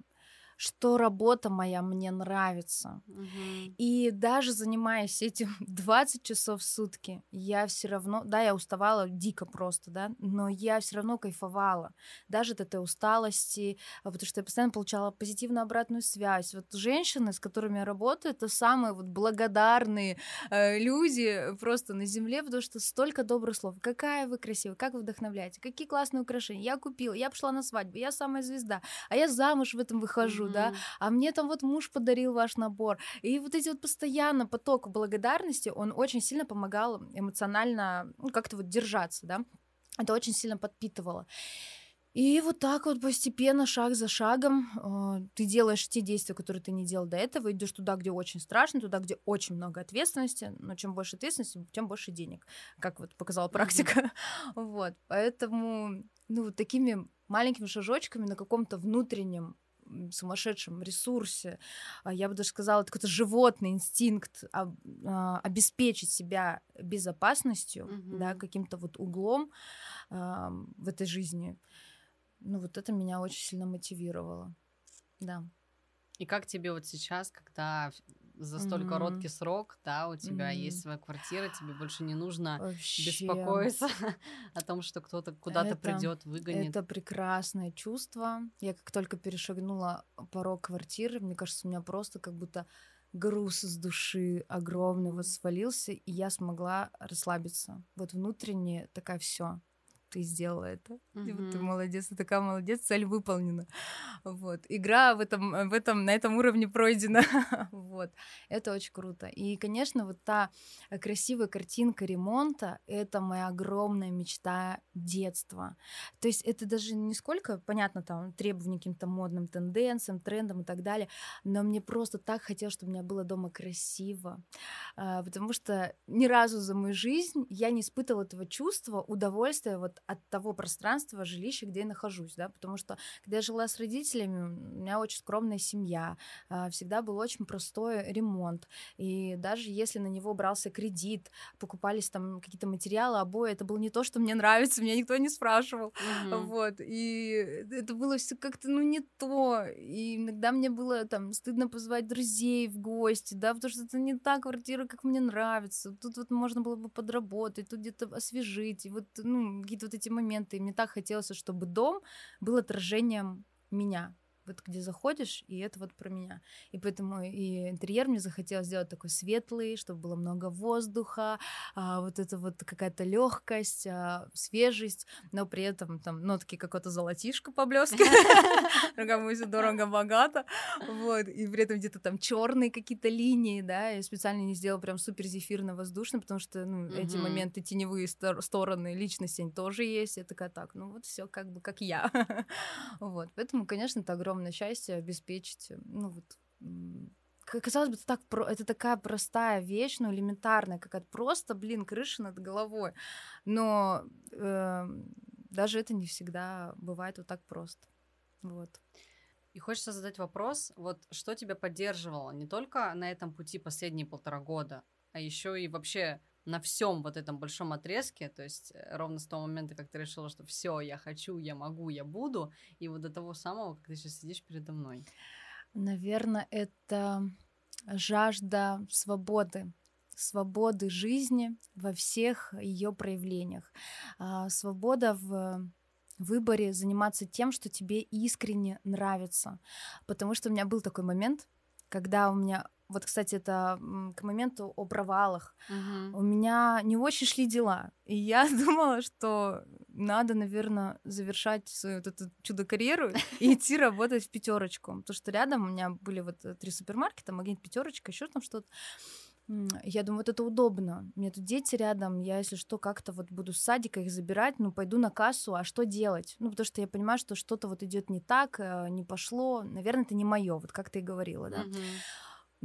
что 0.65 0.97
работа 0.97 1.51
моя 1.51 1.83
мне 1.83 2.11
нравится. 2.11 3.03
Угу. 3.07 3.75
И 3.77 4.11
даже 4.11 4.53
занимаясь 4.53 5.21
этим 5.21 5.55
20 5.61 6.23
часов 6.23 6.63
в 6.63 6.65
сутки, 6.65 7.23
я 7.31 7.67
все 7.67 7.89
равно, 7.89 8.23
да, 8.25 8.41
я 8.41 8.55
уставала 8.55 9.09
дико 9.09 9.45
просто, 9.45 9.91
да, 9.91 10.11
но 10.19 10.49
я 10.49 10.81
все 10.81 10.97
равно 10.97 11.19
кайфовала. 11.19 11.93
Даже 12.29 12.53
от 12.53 12.61
этой 12.61 12.83
усталости, 12.83 13.79
а, 14.03 14.11
потому 14.11 14.27
что 14.27 14.41
я 14.41 14.45
постоянно 14.45 14.73
получала 14.73 15.11
позитивную 15.11 15.63
обратную 15.63 16.03
связь. 16.03 16.55
Вот 16.55 16.73
женщины, 16.73 17.33
с 17.33 17.41
которыми 17.41 17.79
я 17.79 17.85
работаю, 17.85 18.33
это 18.33 18.49
самые 18.49 18.95
вот 18.95 19.07
благодарные 19.07 20.19
э, 20.51 20.79
люди 20.79 21.55
просто 21.61 21.93
на 21.93 22.07
земле, 22.07 22.43
потому 22.43 22.63
что 22.63 22.81
столько 22.81 23.23
добрых 23.23 23.57
слов. 23.57 23.77
Какая 23.83 24.27
вы 24.27 24.39
красивая, 24.39 24.77
как 24.77 24.95
вы 24.95 25.01
вдохновляете, 25.01 25.61
какие 25.61 25.87
классные 25.87 26.23
украшения. 26.23 26.63
Я 26.63 26.79
купила, 26.79 27.13
я 27.13 27.29
пошла 27.29 27.53
на 27.53 27.63
свадьбу, 27.63 27.99
я 27.99 28.13
самая 28.13 28.43
звезда, 28.43 28.81
а 29.11 29.17
я 29.17 29.29
замуж 29.29 29.75
в 29.75 29.79
этом 29.79 30.01
выхожу 30.01 30.54
да, 30.55 30.75
а 31.01 31.11
мне 31.11 31.33
там 31.33 31.49
вот 31.49 31.63
муж 31.63 31.91
подарил 31.91 32.33
ваш 32.33 32.57
набор. 32.57 32.99
И 33.23 33.39
вот 33.39 33.55
эти 33.55 33.69
вот 33.69 33.81
постоянно 33.81 34.47
поток 34.47 34.89
благодарности, 34.89 35.69
он 35.69 35.93
очень 35.95 36.21
сильно 36.21 36.45
помогал 36.45 37.03
эмоционально 37.13 38.13
ну, 38.19 38.31
как-то 38.31 38.57
вот 38.57 38.69
держаться, 38.69 39.27
да. 39.27 39.45
Это 39.99 40.13
очень 40.13 40.33
сильно 40.33 40.59
подпитывало. 40.59 41.27
И 42.15 42.41
вот 42.41 42.61
так 42.61 42.87
вот 42.87 43.01
постепенно, 43.01 43.67
шаг 43.67 43.97
за 43.97 44.07
шагом, 44.07 44.71
э, 44.79 45.27
ты 45.35 45.47
делаешь 45.47 45.89
те 45.89 46.01
действия, 46.01 46.37
которые 46.37 46.63
ты 46.63 46.71
не 46.71 46.87
делал 46.87 47.07
до 47.07 47.17
этого, 47.17 47.51
идешь 47.51 47.73
туда, 47.73 47.97
где 47.97 48.13
очень 48.13 48.39
страшно, 48.39 48.81
туда, 48.81 49.01
где 49.01 49.19
очень 49.25 49.57
много 49.57 49.81
ответственности. 49.81 50.53
Но 50.61 50.77
чем 50.77 50.95
больше 50.95 51.17
ответственности, 51.17 51.67
тем 51.73 51.89
больше 51.89 52.13
денег, 52.13 52.47
как 52.79 53.01
вот 53.01 53.17
показала 53.17 53.49
практика. 53.49 54.01
Mm-hmm. 54.01 54.11
Вот, 54.75 54.95
поэтому, 55.09 56.05
ну, 56.29 56.45
вот 56.45 56.57
такими 56.57 57.09
маленькими 57.27 57.67
шажочками 57.67 58.27
на 58.27 58.37
каком-то 58.37 58.79
внутреннем 58.79 59.57
сумасшедшем 60.11 60.83
ресурсе, 60.83 61.59
а, 62.03 62.13
я 62.13 62.29
бы 62.29 62.35
даже 62.35 62.49
сказала, 62.49 62.83
это 62.83 62.91
какой-то 62.91 63.09
животный 63.09 63.71
инстинкт 63.71 64.45
а, 64.53 65.41
обеспечить 65.43 66.11
себя 66.11 66.61
безопасностью, 66.79 67.87
mm-hmm. 67.87 68.19
да, 68.19 68.35
каким-то 68.35 68.77
вот 68.77 68.99
углом 68.99 69.51
в 70.11 70.89
этой 70.89 71.07
жизни. 71.07 71.57
Ну 72.41 72.61
вот 72.61 72.77
это 72.77 72.93
меня 72.93 73.21
очень 73.21 73.43
сильно 73.43 73.67
мотивировало, 73.67 74.55
да. 75.21 75.45
И 76.19 76.27
как 76.27 76.47
тебе 76.47 76.73
вот 76.73 76.87
сейчас, 76.87 77.31
когда 77.31 77.91
за 78.35 78.59
столь 78.59 78.83
mm-hmm. 78.83 78.89
короткий 78.89 79.29
срок, 79.29 79.79
да, 79.85 80.09
у 80.09 80.17
тебя 80.17 80.53
mm-hmm. 80.53 80.59
есть 80.59 80.83
своя 80.83 80.99
квартира, 80.99 81.49
тебе 81.49 81.75
больше 81.75 82.03
не 82.05 82.15
нужно 82.15 82.59
Вообще. 82.61 83.11
беспокоиться 83.11 83.89
о 84.55 84.61
том, 84.61 84.83
что 84.83 85.01
кто-то 85.01 85.33
куда-то 85.33 85.77
придет, 85.77 86.25
выгонит. 86.25 86.71
Это 86.71 86.83
прекрасное 86.83 87.71
чувство. 87.71 88.41
Я 88.61 88.75
как 88.75 88.91
только 88.91 89.17
перешагнула 89.17 90.05
порог 90.31 90.63
квартиры, 90.63 91.21
мне 91.21 91.35
кажется, 91.35 91.67
у 91.67 91.71
меня 91.71 91.81
просто 91.81 92.19
как 92.19 92.35
будто 92.35 92.67
груз 93.13 93.61
с 93.61 93.77
души 93.77 94.45
огромный 94.49 95.13
вот 95.13 95.27
свалился, 95.27 95.93
и 95.93 96.11
я 96.11 96.31
смогла 96.31 96.91
расслабиться. 96.99 97.83
Вот 97.97 98.13
внутренне 98.13 98.89
такая 98.93 99.19
все 99.19 99.61
ты 100.15 100.23
сделала 100.23 100.65
это. 100.65 100.99
Mm-hmm. 101.17 101.51
Ты 101.51 101.59
молодец, 101.59 102.07
ты 102.07 102.15
такая 102.15 102.41
молодец, 102.41 102.83
цель 102.83 103.05
выполнена. 103.05 103.67
Вот. 104.23 104.61
Игра 104.69 105.17
в 105.17 105.21
этом, 105.21 105.69
в 105.69 105.73
этом, 105.73 106.05
на 106.05 106.15
этом 106.15 106.37
уровне 106.37 106.69
пройдена. 106.69 107.23
вот. 107.73 108.11
Это 108.49 108.73
очень 108.73 108.93
круто. 108.93 109.27
И, 109.27 109.57
конечно, 109.57 110.07
вот 110.07 110.23
та 110.23 110.51
красивая 111.01 111.49
картинка 111.49 112.05
ремонта— 112.05 112.79
это 112.87 113.21
моя 113.21 113.49
огромная 113.49 114.11
мечта 114.11 114.79
детства. 114.95 115.77
То 116.21 116.29
есть 116.29 116.43
это 116.43 116.65
даже 116.65 116.95
не 116.95 117.15
сколько, 117.15 117.59
понятно, 117.67 118.03
там, 118.03 118.33
требования 118.33 118.79
каким-то 118.79 119.09
модным 119.09 119.49
тенденциям, 119.49 120.21
трендам 120.21 120.61
и 120.61 120.65
так 120.65 120.83
далее, 120.83 121.09
но 121.43 121.65
мне 121.65 121.81
просто 121.81 122.19
так 122.19 122.43
хотелось, 122.43 122.75
чтобы 122.75 122.91
у 122.91 122.93
меня 122.93 123.03
было 123.03 123.25
дома 123.25 123.51
красиво, 123.51 124.41
а, 124.97 125.25
потому 125.25 125.53
что 125.53 125.93
ни 126.07 126.27
разу 126.27 126.61
за 126.61 126.75
мою 126.75 126.95
жизнь 126.95 127.47
я 127.51 127.71
не 127.71 127.81
испытывала 127.81 128.23
этого 128.23 128.47
чувства 128.47 129.03
удовольствия 129.03 129.77
вот 129.77 130.04
от 130.07 130.19
того 130.29 130.53
пространства 130.53 131.25
жилища, 131.25 131.67
где 131.67 131.81
я 131.81 131.87
нахожусь, 131.87 132.35
да, 132.35 132.49
потому 132.49 132.77
что 132.77 132.99
когда 133.23 133.37
я 133.37 133.43
жила 133.43 133.67
с 133.67 133.79
родителями, 133.79 134.43
у 134.43 134.81
меня 134.81 135.01
очень 135.01 135.19
скромная 135.19 135.59
семья, 135.59 136.17
а, 136.49 136.69
всегда 136.71 137.03
был 137.03 137.17
очень 137.17 137.47
простой 137.47 138.13
ремонт, 138.13 138.69
и 138.97 139.37
даже 139.37 139.71
если 139.71 139.99
на 139.99 140.09
него 140.09 140.35
брался 140.35 140.71
кредит, 140.71 141.31
покупались 141.59 142.11
там 142.11 142.41
какие-то 142.41 142.67
материалы, 142.67 143.19
обои, 143.19 143.53
это 143.53 143.65
было 143.65 143.79
не 143.79 143.91
то, 143.91 144.05
что 144.05 144.21
мне 144.21 144.35
нравится, 144.35 144.83
меня 144.83 144.97
никто 144.97 145.17
не 145.17 145.29
спрашивал, 145.29 145.95
mm-hmm. 146.25 146.41
вот, 146.43 146.75
и 146.81 147.65
это 147.71 147.95
было 147.95 148.19
все 148.19 148.37
как-то, 148.37 148.69
ну, 148.69 148.83
не 148.83 149.01
то, 149.01 149.65
и 149.67 150.17
иногда 150.17 150.53
мне 150.53 150.69
было 150.69 151.05
там 151.07 151.33
стыдно 151.33 151.69
позвать 151.69 152.07
друзей 152.07 152.69
в 152.69 152.79
гости, 152.79 153.35
да, 153.35 153.55
потому 153.55 153.71
что 153.71 153.85
это 153.85 153.99
не 153.99 154.19
та 154.19 154.39
квартира, 154.39 154.87
как 154.87 155.05
мне 155.05 155.21
нравится, 155.21 155.93
тут 155.93 156.17
вот 156.19 156.31
можно 156.31 156.61
было 156.61 156.77
бы 156.77 156.89
подработать, 156.89 157.71
тут 157.71 157.81
где-то 157.81 158.07
освежить, 158.07 158.85
и 158.87 158.91
вот, 158.91 159.07
ну, 159.17 159.63
какие-то 159.63 159.87
вот 159.87 159.94
эти 159.95 160.09
моменты, 160.09 160.57
и 160.57 160.61
мне 160.61 160.73
так 160.73 160.91
хотелось, 160.91 161.31
чтобы 161.33 161.67
дом 161.67 162.03
был 162.41 162.57
отражением 162.57 163.45
меня, 163.71 164.15
вот 164.47 164.63
где 164.65 164.81
заходишь, 164.81 165.45
и 165.47 165.59
это 165.59 165.79
вот 165.79 165.93
про 165.95 166.09
меня. 166.11 166.41
И 166.73 166.79
поэтому 166.79 167.23
и 167.23 167.69
интерьер 167.71 168.09
мне 168.09 168.21
захотелось 168.21 168.67
сделать 168.67 168.89
такой 168.89 169.11
светлый, 169.11 169.77
чтобы 169.77 170.01
было 170.01 170.17
много 170.17 170.51
воздуха, 170.51 171.39
а, 171.75 172.01
вот 172.01 172.19
это 172.19 172.37
вот 172.39 172.63
какая-то 172.65 173.05
легкость, 173.05 173.87
а, 173.87 174.29
свежесть, 174.35 175.07
но 175.33 175.47
при 175.47 175.63
этом 175.63 175.99
там 175.99 176.23
нотки 176.23 176.57
какого-то 176.57 176.91
золотишко 176.91 177.53
поблескивает, 177.53 178.11
кому 179.09 179.35
все 179.35 179.47
дорого-богато, 179.47 180.45
вот, 180.89 181.29
и 181.29 181.47
при 181.47 181.65
этом 181.65 181.79
где-то 181.79 181.99
там 181.99 182.19
черные 182.19 182.71
какие-то 182.71 183.09
линии, 183.09 183.63
да, 183.63 183.91
я 183.91 184.03
специально 184.03 184.43
не 184.43 184.55
сделала 184.55 184.81
прям 184.81 184.99
супер 184.99 185.27
зефирно-воздушно, 185.27 186.21
потому 186.21 186.41
что, 186.41 186.65
ну, 186.65 186.89
эти 186.89 187.17
моменты 187.17 187.61
теневые 187.61 188.09
стороны 188.09 188.95
личности 188.95 189.43
они 189.43 189.51
тоже 189.51 189.85
есть, 189.85 190.17
я 190.17 190.25
такая, 190.25 190.49
так, 190.49 190.75
ну 190.75 190.91
вот 190.91 191.05
все 191.05 191.27
как 191.27 191.51
бы 191.51 191.61
как 191.61 191.81
я, 191.81 192.11
вот, 193.01 193.29
поэтому, 193.35 193.67
конечно, 193.67 194.01
это 194.01 194.13
огромное 194.13 194.34
огромное 194.35 194.53
счастье 194.53 194.97
обеспечить, 194.97 195.71
э, 195.71 195.79
ну 195.85 196.09
вот, 196.11 196.25
казалось 197.63 197.89
бы, 197.89 197.95
это, 197.95 198.07
так, 198.07 198.21
это 198.49 198.65
такая 198.65 198.97
простая 198.97 199.61
вещь, 199.61 199.99
ну, 200.01 200.13
элементарная, 200.13 200.79
какая-то 200.79 201.07
просто, 201.11 201.55
блин, 201.55 201.85
крыша 201.85 202.23
над 202.23 202.39
головой. 202.39 202.93
Но 203.45 204.05
э, 204.33 204.89
даже 205.51 205.79
это 205.79 205.95
не 205.95 206.07
всегда 206.07 206.75
бывает 206.77 207.19
вот 207.19 207.27
так 207.27 207.43
просто. 207.45 207.87
Вот. 208.43 208.81
И 209.53 209.59
хочется 209.61 209.93
задать 209.93 210.19
вопрос, 210.19 210.73
вот 210.77 211.07
что 211.13 211.35
тебя 211.35 211.55
поддерживало 211.55 212.33
не 212.33 212.47
только 212.47 212.93
на 212.95 213.11
этом 213.11 213.33
пути 213.33 213.59
последние 213.59 214.07
полтора 214.07 214.41
года, 214.41 214.83
а 215.13 215.21
еще 215.21 215.61
и 215.61 215.69
вообще 215.69 216.21
на 216.45 216.61
всем 216.61 217.03
вот 217.03 217.17
этом 217.17 217.39
большом 217.39 217.73
отрезке, 217.73 218.29
то 218.29 218.43
есть 218.43 218.73
э, 218.75 218.97
ровно 218.97 219.19
с 219.19 219.27
того 219.27 219.43
момента, 219.43 219.75
как 219.75 219.89
ты 219.89 219.99
решила, 219.99 220.29
что 220.29 220.45
все, 220.45 220.81
я 220.81 220.99
хочу, 220.99 221.39
я 221.39 221.55
могу, 221.55 221.89
я 221.89 222.05
буду, 222.05 222.53
и 222.79 222.89
вот 222.89 223.01
до 223.01 223.11
того 223.11 223.35
самого, 223.35 223.75
как 223.77 223.87
ты 223.87 223.97
сейчас 223.97 224.21
сидишь 224.21 224.43
передо 224.43 224.73
мной? 224.73 225.07
Наверное, 225.73 226.47
это 226.51 227.31
жажда 227.87 228.87
свободы, 228.91 229.73
свободы 230.15 230.91
жизни 230.91 231.57
во 231.75 231.93
всех 231.93 232.55
ее 232.61 232.93
проявлениях, 232.93 233.73
а, 234.19 234.49
свобода 234.49 235.15
в 235.15 235.69
выборе 236.19 236.73
заниматься 236.73 237.27
тем, 237.27 237.53
что 237.53 237.69
тебе 237.69 238.01
искренне 238.01 238.79
нравится. 238.85 239.59
Потому 240.07 240.35
что 240.35 240.49
у 240.49 240.53
меня 240.53 240.65
был 240.65 240.81
такой 240.81 241.05
момент, 241.05 241.49
когда 241.89 242.31
у 242.31 242.35
меня 242.35 242.69
вот, 242.95 243.05
кстати, 243.05 243.35
это 243.35 243.79
к 244.17 244.23
моменту 244.23 244.73
о 244.77 244.87
провалах. 244.87 245.55
Uh-huh. 245.69 246.13
У 246.13 246.23
меня 246.23 246.81
не 246.85 246.97
очень 246.97 247.27
шли 247.27 247.47
дела. 247.47 247.91
И 248.07 248.17
я 248.17 248.49
думала, 248.67 249.03
что 249.03 249.65
надо, 249.89 250.35
наверное, 250.35 250.99
завершать 251.05 251.69
свою 251.69 251.97
вот 251.97 252.07
эту 252.07 252.31
чудо-карьеру 252.43 253.13
и 253.41 253.55
идти 253.55 253.77
работать 253.77 254.25
в 254.25 254.31
пятерочку. 254.31 254.93
Потому 255.01 255.15
что 255.15 255.31
рядом 255.33 255.65
у 255.65 255.69
меня 255.69 255.91
были 255.91 256.21
вот 256.21 256.45
э, 256.45 256.55
три 256.55 256.71
супермаркета, 256.71 257.33
магнит 257.33 257.61
пятерочка, 257.61 258.13
еще 258.13 258.29
там 258.29 258.43
что-то. 258.43 258.67
Я 259.83 260.03
думаю, 260.03 260.21
вот 260.21 260.29
это 260.31 260.43
удобно. 260.43 261.11
У 261.17 261.21
меня 261.21 261.31
тут 261.31 261.45
дети 261.45 261.77
рядом, 261.77 262.19
я, 262.21 262.39
если 262.39 262.57
что, 262.57 262.79
как-то 262.79 263.13
вот 263.13 263.31
буду 263.31 263.53
с 263.53 263.61
садика 263.61 264.01
их 264.01 264.11
забирать, 264.11 264.59
ну, 264.59 264.73
пойду 264.73 264.99
на 264.99 265.11
кассу, 265.11 265.55
а 265.55 265.65
что 265.65 265.85
делать? 265.85 266.37
Ну, 266.39 266.51
потому 266.51 266.65
что 266.65 266.81
я 266.81 266.87
понимаю, 266.87 267.19
что 267.19 267.35
что-то 267.35 267.69
вот 267.69 267.83
идет 267.83 268.09
не 268.09 268.21
так, 268.21 268.59
э, 268.59 268.89
не 268.89 269.05
пошло, 269.05 269.63
наверное, 269.63 270.05
это 270.05 270.15
не 270.15 270.25
мое, 270.25 270.55
вот 270.55 270.73
как 270.73 270.89
ты 270.89 271.01
и 271.01 271.03
говорила, 271.03 271.51
да. 271.51 271.63
Uh-huh. 271.63 271.75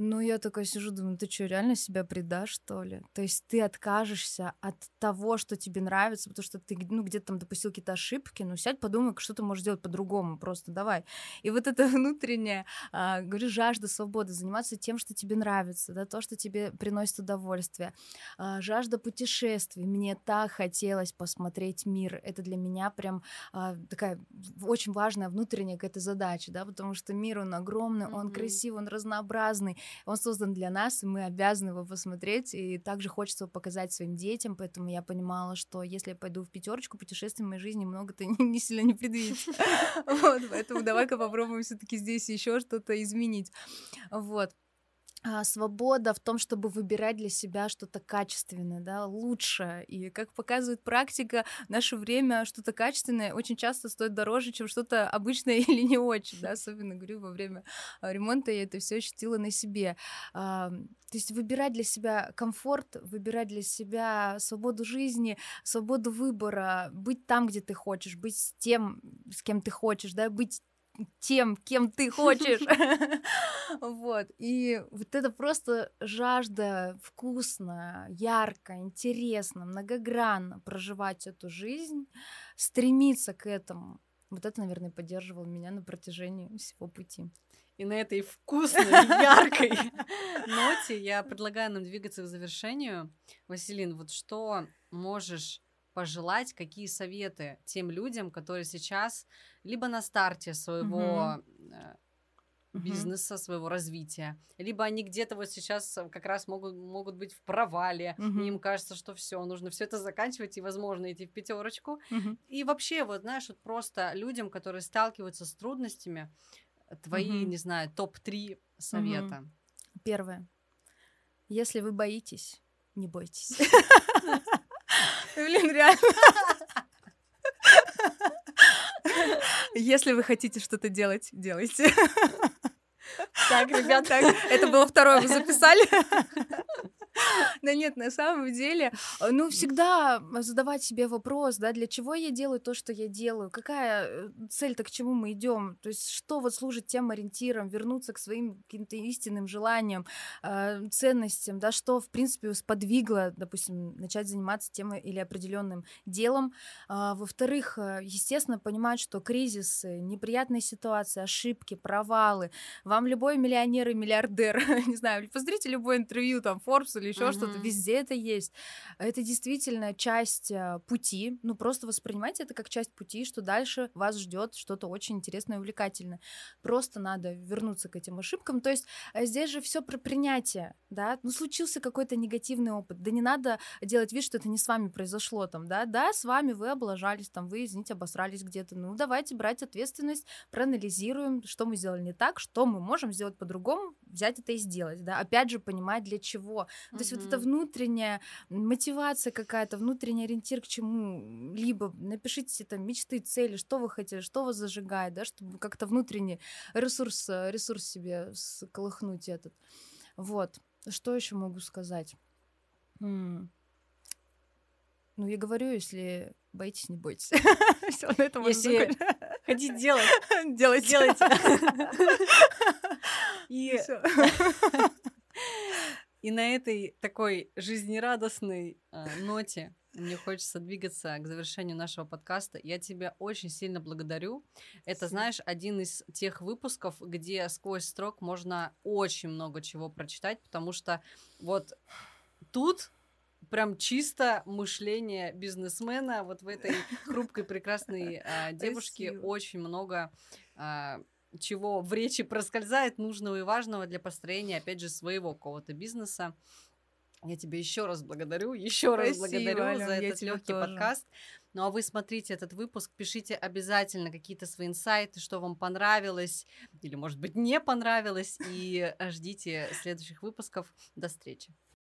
Ну, 0.02 0.22
я 0.22 0.38
такая 0.38 0.64
сижу, 0.64 0.92
думаю, 0.92 1.18
ты 1.18 1.30
что, 1.30 1.46
реально 1.46 1.76
себя 1.76 2.06
предашь, 2.06 2.52
что 2.52 2.84
ли? 2.84 3.02
То 3.14 3.22
есть 3.22 3.44
ты 3.48 3.62
откажешься 3.62 4.54
от 4.62 4.76
того, 4.98 5.38
что 5.38 5.58
тебе 5.58 5.82
нравится, 5.82 6.30
потому 6.30 6.42
что 6.46 6.58
ты, 6.58 6.78
ну, 6.90 7.04
где-то 7.04 7.26
там 7.26 7.38
допустил 7.38 7.70
какие-то 7.70 7.92
ошибки, 7.92 8.44
ну, 8.44 8.56
сядь, 8.56 8.80
подумай, 8.80 9.14
что 9.18 9.34
ты 9.34 9.44
можешь 9.44 9.64
сделать 9.64 9.82
по-другому, 9.82 10.38
просто 10.38 10.72
давай. 10.72 11.04
И 11.44 11.50
вот 11.50 11.68
это 11.68 11.86
внутренняя, 11.90 12.66
а, 12.94 13.22
говорю, 13.22 13.50
жажда 13.50 13.90
свободы, 13.90 14.32
заниматься 14.32 14.78
тем, 14.78 15.00
что 15.00 15.14
тебе 15.14 15.36
нравится, 15.36 15.94
да, 15.94 16.06
то, 16.06 16.22
что 16.22 16.38
тебе 16.38 16.72
приносит 16.72 17.20
удовольствие, 17.20 17.94
а, 18.38 18.62
жажда 18.62 19.00
путешествий. 19.00 19.86
Мне 19.86 20.16
так 20.16 20.52
хотелось 20.52 21.12
посмотреть 21.12 21.86
мир. 21.86 22.22
Это 22.24 22.42
для 22.42 22.56
меня 22.56 22.90
прям 22.90 23.22
а, 23.52 23.76
такая 23.90 24.18
очень 24.62 24.94
важная 24.94 25.28
внутренняя 25.28 25.76
какая-то 25.76 26.00
задача, 26.00 26.54
да, 26.54 26.64
потому 26.64 26.94
что 26.94 27.14
мир, 27.14 27.40
он 27.40 27.54
огромный, 27.54 28.06
mm-hmm. 28.06 28.14
он 28.14 28.32
красивый, 28.32 28.80
он 28.80 28.88
разнообразный, 28.88 29.78
он 30.06 30.18
создан 30.18 30.54
для 30.54 30.70
нас, 30.70 31.04
и 31.04 31.06
мы 31.06 31.24
обязаны 31.24 31.70
его 31.70 31.86
посмотреть, 31.86 32.54
и 32.54 32.78
также 32.78 33.10
хочется 33.10 33.46
его 33.46 33.52
показать 33.52 33.94
своим 33.94 34.16
детям, 34.16 34.56
поэтому 34.56 34.90
я 34.90 35.02
понимала, 35.02 35.56
что 35.56 35.84
если 35.84 36.12
я 36.12 36.16
пойду 36.16 36.44
в 36.44 36.50
пятерочку, 36.50 36.98
путешествий 36.98 37.46
в 37.46 37.50
моей 37.50 37.62
жизни 37.62 37.86
много-то 37.86 38.26
не 38.40 38.60
сильно 38.60 38.82
не 38.82 38.94
предвидится. 38.94 39.52
Вот, 40.06 40.42
поэтому 40.50 40.82
давай-ка 40.82 41.18
попробуем 41.18 41.62
все 41.64 41.76
таки 41.76 41.98
здесь 41.98 42.30
еще 42.30 42.60
что-то 42.60 43.02
изменить. 43.02 43.52
Вот. 44.12 44.52
А, 45.22 45.44
свобода 45.44 46.14
в 46.14 46.20
том, 46.22 46.38
чтобы 46.38 46.70
выбирать 46.70 47.18
для 47.18 47.28
себя 47.28 47.68
что-то 47.68 48.00
качественное, 48.00 48.80
да, 48.80 49.06
лучшее. 49.06 49.84
И 49.84 50.10
как 50.10 50.32
показывает 50.34 50.82
практика, 50.82 51.44
в 51.68 51.70
наше 51.70 51.98
время 51.98 52.46
что-то 52.46 52.72
качественное 52.72 53.34
очень 53.34 53.58
часто 53.58 53.90
стоит 53.90 54.14
дороже, 54.14 54.54
чем 54.54 54.70
что-то 54.70 55.10
обычное 55.10 55.56
или 55.68 55.82
не 55.82 55.98
очень, 55.98 56.40
да, 56.40 56.52
особенно, 56.52 56.96
говорю, 56.96 57.20
во 57.20 57.32
время 57.32 57.66
а, 58.00 58.14
ремонта 58.14 58.52
я 58.52 58.64
это 58.64 58.80
все 58.80 58.98
ощутила 58.98 59.38
на 59.38 59.52
себе. 59.52 59.98
А, 60.34 60.70
то 60.70 61.18
есть 61.18 61.32
выбирать 61.32 61.74
для 61.74 61.84
себя 61.84 62.32
комфорт, 62.36 62.96
выбирать 63.02 63.50
для 63.50 63.62
себя 63.62 64.38
свободу 64.40 64.86
жизни, 64.86 65.38
свободу 65.64 66.12
выбора, 66.12 66.92
быть 66.94 67.26
там, 67.26 67.48
где 67.48 67.60
ты 67.60 67.74
хочешь, 67.74 68.16
быть 68.16 68.38
с 68.38 68.54
тем, 68.58 69.02
с 69.30 69.44
кем 69.44 69.62
ты 69.62 69.70
хочешь, 69.70 70.14
да, 70.14 70.30
быть 70.30 70.62
тем, 71.20 71.56
кем 71.58 71.92
ты 71.92 72.10
хочешь. 72.12 72.62
Вот. 73.82 74.28
И 74.40 74.82
вот 74.90 75.14
это 75.14 75.30
просто 75.30 75.92
жажда 76.00 76.98
вкусно, 77.04 78.08
ярко, 78.10 78.74
интересно, 78.78 79.66
многогранно 79.66 80.60
проживать 80.62 81.28
эту 81.28 81.50
жизнь, 81.50 82.08
стремиться 82.56 83.36
к 83.36 83.46
этому. 83.46 84.00
Вот 84.32 84.46
это, 84.46 84.62
наверное, 84.62 84.90
поддерживало 84.90 85.46
меня 85.46 85.70
на 85.70 85.84
протяжении 85.84 86.58
всего 86.58 86.88
пути. 86.88 87.30
И 87.78 87.86
на 87.86 87.94
этой 87.94 88.22
вкусной, 88.22 88.92
яркой 88.92 89.72
ноте 90.48 91.00
я 91.00 91.24
предлагаю 91.24 91.72
нам 91.72 91.84
двигаться 91.84 92.24
к 92.24 92.28
завершению. 92.28 93.14
Василин, 93.48 93.96
вот 93.96 94.10
что 94.12 94.68
можешь 94.92 95.62
пожелать, 96.00 96.54
какие 96.54 96.86
советы 96.86 97.58
тем 97.66 97.92
людям, 97.92 98.32
которые 98.32 98.64
сейчас 98.64 99.28
либо 99.66 99.90
на 99.90 100.02
старте 100.02 100.54
своего 100.54 101.44
mm-hmm. 102.72 102.80
бизнеса, 102.80 103.38
своего 103.38 103.68
развития, 103.68 104.40
либо 104.58 104.86
они 104.86 105.04
где-то 105.04 105.36
вот 105.36 105.52
сейчас 105.52 105.98
э, 105.98 106.08
как 106.08 106.26
раз 106.26 106.48
могут, 106.48 106.74
могут 106.74 107.16
быть 107.16 107.34
в 107.34 107.42
провале, 107.42 108.16
mm-hmm. 108.18 108.44
и 108.44 108.48
им 108.48 108.60
кажется, 108.60 108.96
что 108.96 109.14
все, 109.14 109.44
нужно 109.44 109.72
все 109.72 109.84
это 109.84 110.00
заканчивать 110.00 110.58
и, 110.58 110.62
возможно, 110.62 111.12
идти 111.12 111.26
в 111.26 111.34
пятерочку. 111.34 112.00
Mm-hmm. 112.12 112.38
И 112.48 112.64
вообще, 112.64 113.04
вот 113.04 113.24
знаешь, 113.24 113.50
вот 113.50 113.60
просто 113.60 114.14
людям, 114.14 114.50
которые 114.50 114.82
сталкиваются 114.82 115.46
с 115.46 115.54
трудностями, 115.54 116.34
твои, 117.04 117.30
mm-hmm. 117.30 117.46
не 117.46 117.58
знаю, 117.58 117.92
топ-3 117.92 118.58
совета. 118.78 119.44
Mm-hmm. 119.44 120.02
Первое. 120.06 120.48
Если 121.50 121.82
вы 121.82 121.92
боитесь, 121.92 122.62
не 122.96 123.10
бойтесь. 123.10 123.60
Блин, 125.46 125.72
реально. 125.72 126.00
Если 129.74 130.12
вы 130.12 130.24
хотите 130.24 130.60
что-то 130.60 130.90
делать, 130.90 131.30
делайте. 131.32 131.94
Так, 133.50 133.70
ребят, 133.70 134.08
так. 134.08 134.36
Это 134.50 134.68
было 134.68 134.86
второе, 134.86 135.22
вы 135.22 135.28
записали? 135.28 135.88
Да 137.62 137.74
нет, 137.74 137.98
на 137.98 138.12
самом 138.12 138.54
деле, 138.54 138.92
э, 139.20 139.32
ну, 139.32 139.50
всегда 139.50 140.22
задавать 140.40 140.84
себе 140.84 141.08
вопрос, 141.08 141.58
да, 141.58 141.72
для 141.72 141.88
чего 141.88 142.14
я 142.16 142.32
делаю 142.32 142.60
то, 142.60 142.74
что 142.74 142.94
я 142.94 143.08
делаю, 143.08 143.50
какая 143.50 144.06
э, 144.08 144.30
цель-то, 144.50 144.84
к 144.84 144.92
чему 144.92 145.14
мы 145.14 145.32
идем, 145.32 145.78
то 145.82 145.90
есть 145.90 146.10
что 146.10 146.40
вот 146.40 146.54
служит 146.54 146.88
тем 146.88 147.12
ориентиром, 147.12 147.68
вернуться 147.68 148.14
к 148.14 148.18
своим 148.18 148.56
каким-то 148.64 148.96
истинным 148.96 149.48
желаниям, 149.48 150.06
э, 150.44 150.88
ценностям, 150.90 151.60
да, 151.60 151.72
что, 151.72 152.00
в 152.00 152.10
принципе, 152.10 152.54
сподвигло, 152.54 153.34
допустим, 153.36 153.96
начать 153.98 154.28
заниматься 154.28 154.72
тем 154.72 154.94
или 154.94 155.20
определенным 155.20 155.84
делом. 156.06 156.54
А, 156.88 157.16
во-вторых, 157.16 157.78
естественно, 158.02 158.60
понимать, 158.60 159.00
что 159.00 159.20
кризисы, 159.20 160.00
неприятные 160.00 160.62
ситуации, 160.62 161.22
ошибки, 161.22 161.76
провалы, 161.76 162.52
вам 162.84 163.08
любой 163.08 163.38
миллионер 163.38 163.90
и 163.90 163.94
миллиардер, 163.94 164.58
не 164.88 164.96
знаю, 164.96 165.30
посмотрите 165.30 165.70
любое 165.70 165.98
интервью, 165.98 166.42
там, 166.42 166.62
Forbes 166.66 166.98
или 167.00 167.10
еще 167.10 167.19
mm-hmm. 167.26 167.34
что-то, 167.34 167.58
везде 167.60 167.94
это 167.96 168.14
есть. 168.14 168.54
Это 168.98 169.22
действительно 169.22 169.94
часть 169.94 170.52
а, 170.52 170.80
пути, 170.80 171.40
ну, 171.44 171.56
просто 171.56 171.88
воспринимайте 171.88 172.44
это 172.44 172.54
как 172.54 172.70
часть 172.70 172.94
пути, 172.94 173.26
что 173.26 173.42
дальше 173.42 173.90
вас 173.94 174.18
ждет 174.18 174.56
что-то 174.56 174.88
очень 174.88 175.18
интересное 175.18 175.58
и 175.58 175.60
увлекательное. 175.60 176.20
Просто 176.62 177.00
надо 177.00 177.34
вернуться 177.34 177.90
к 177.90 177.96
этим 177.96 178.20
ошибкам. 178.20 178.62
То 178.62 178.70
есть 178.70 178.86
а, 179.14 179.26
здесь 179.26 179.50
же 179.50 179.62
все 179.62 179.82
про 179.82 179.98
принятие, 179.98 180.76
да, 180.90 181.20
ну, 181.24 181.32
случился 181.32 181.80
какой-то 181.80 182.16
негативный 182.16 182.72
опыт, 182.72 183.02
да 183.02 183.12
не 183.12 183.22
надо 183.22 183.60
делать 183.82 184.14
вид, 184.14 184.24
что 184.24 184.38
это 184.38 184.50
не 184.50 184.58
с 184.58 184.68
вами 184.68 184.90
произошло, 184.90 185.48
там, 185.48 185.68
да, 185.68 185.86
да, 185.86 186.14
с 186.14 186.24
вами 186.24 186.54
вы 186.54 186.70
облажались, 186.70 187.30
там, 187.30 187.48
вы, 187.48 187.66
извините, 187.66 187.94
обосрались 187.94 188.44
где-то, 188.44 188.78
ну, 188.78 188.96
давайте 188.96 189.36
брать 189.36 189.64
ответственность, 189.64 190.26
проанализируем, 190.52 191.44
что 191.44 191.66
мы 191.66 191.76
сделали 191.76 192.02
не 192.02 192.14
так, 192.14 192.40
что 192.40 192.66
мы 192.66 192.80
можем 192.80 193.12
сделать 193.12 193.38
по-другому, 193.38 193.94
взять 194.06 194.40
это 194.40 194.52
и 194.52 194.58
сделать, 194.58 195.04
да, 195.04 195.20
опять 195.20 195.50
же 195.50 195.60
понимать 195.60 196.04
для 196.04 196.20
чего. 196.20 196.68
То 196.92 196.98
есть 197.00 197.09
вот 197.16 197.26
эта 197.26 197.38
внутренняя 197.38 198.22
мотивация 198.50 199.32
какая-то, 199.32 199.78
внутренний 199.78 200.24
ориентир 200.26 200.62
к 200.62 200.68
чему, 200.68 201.54
либо 201.54 201.94
напишите 201.98 202.64
там 202.66 202.86
мечты, 202.86 203.20
цели, 203.20 203.56
что 203.56 203.80
вы 203.80 203.90
хотели, 203.90 204.22
что 204.22 204.46
вас 204.46 204.56
зажигает, 204.56 205.14
да, 205.14 205.26
чтобы 205.26 205.58
как-то 205.58 205.86
внутренний 205.88 206.40
ресурс, 206.74 207.30
ресурс 207.30 207.86
себе 207.86 208.32
сколыхнуть 208.34 209.30
этот. 209.30 209.54
Вот. 210.16 210.60
Что 210.88 211.16
еще 211.16 211.36
могу 211.36 211.60
сказать? 211.60 212.16
М-м. 213.02 213.52
Ну, 215.18 215.28
я 215.28 215.38
говорю, 215.38 215.72
если 215.72 216.34
боитесь, 216.54 216.88
не 216.88 216.96
бойтесь. 216.96 217.30
Все, 217.90 218.08
на 218.18 218.24
этом 218.24 218.48
Если 218.48 218.90
хотите 219.44 219.78
делать, 219.78 220.06
делайте. 220.46 220.88
Делайте. 220.88 221.26
И... 223.50 223.78
И 226.22 226.32
на 226.32 226.56
этой 226.56 226.96
такой 227.00 227.52
жизнерадостной 227.56 228.78
э, 228.92 229.06
ноте 229.22 229.74
мне 229.94 230.18
хочется 230.18 230.60
двигаться 230.60 231.18
к 231.18 231.28
завершению 231.28 231.76
нашего 231.76 232.06
подкаста. 232.06 232.60
Я 232.62 232.78
тебя 232.78 233.16
очень 233.20 233.50
сильно 233.50 233.80
благодарю. 233.80 234.46
Это, 234.86 235.08
знаешь, 235.08 235.40
один 235.46 235.80
из 235.80 236.04
тех 236.14 236.42
выпусков, 236.42 237.00
где 237.00 237.48
сквозь 237.50 237.86
строк 237.86 238.22
можно 238.22 238.74
очень 238.84 239.30
много 239.30 239.62
чего 239.62 239.90
прочитать, 239.90 240.42
потому 240.42 240.74
что 240.74 241.02
вот 241.40 241.74
тут 242.52 242.92
прям 243.50 243.78
чисто 243.78 244.44
мышление 244.46 245.34
бизнесмена. 245.34 246.24
Вот 246.24 246.42
в 246.42 246.48
этой 246.48 246.72
хрупкой 247.06 247.44
прекрасной 247.44 248.22
э, 248.24 248.54
девушке 248.54 249.10
Спасибо. 249.10 249.26
очень 249.26 249.60
много 249.60 250.12
э, 250.56 251.00
чего 251.38 251.82
в 251.82 251.94
речи 251.94 252.24
проскользает 252.24 252.98
нужного 252.98 253.40
и 253.40 253.42
важного 253.42 253.86
для 253.86 254.00
построения, 254.00 254.58
опять 254.58 254.80
же, 254.80 254.90
своего 254.90 255.34
какого-то 255.34 255.74
бизнеса. 255.74 256.36
Я 257.24 257.36
тебе 257.36 257.60
еще 257.60 257.86
раз 257.86 258.02
благодарю, 258.02 258.54
еще 258.54 258.96
раз 258.96 259.18
благодарю 259.18 259.64
Аля, 259.64 259.86
за 259.86 259.94
этот 259.96 260.22
легкий 260.22 260.54
подкаст. 260.54 261.06
Ну 261.54 261.64
а 261.64 261.70
вы 261.70 261.82
смотрите 261.82 262.34
этот 262.34 262.54
выпуск, 262.54 262.92
пишите 262.96 263.36
обязательно 263.36 264.12
какие-то 264.12 264.46
свои 264.46 264.68
инсайты, 264.68 265.20
что 265.20 265.40
вам 265.40 265.56
понравилось 265.56 266.48
или, 266.82 266.96
может 266.96 267.20
быть, 267.20 267.36
не 267.36 267.60
понравилось, 267.60 268.38
и 268.50 268.96
ждите 269.10 269.70
следующих 269.82 270.24
выпусков. 270.24 270.74
До 270.96 271.10
встречи. 271.10 271.54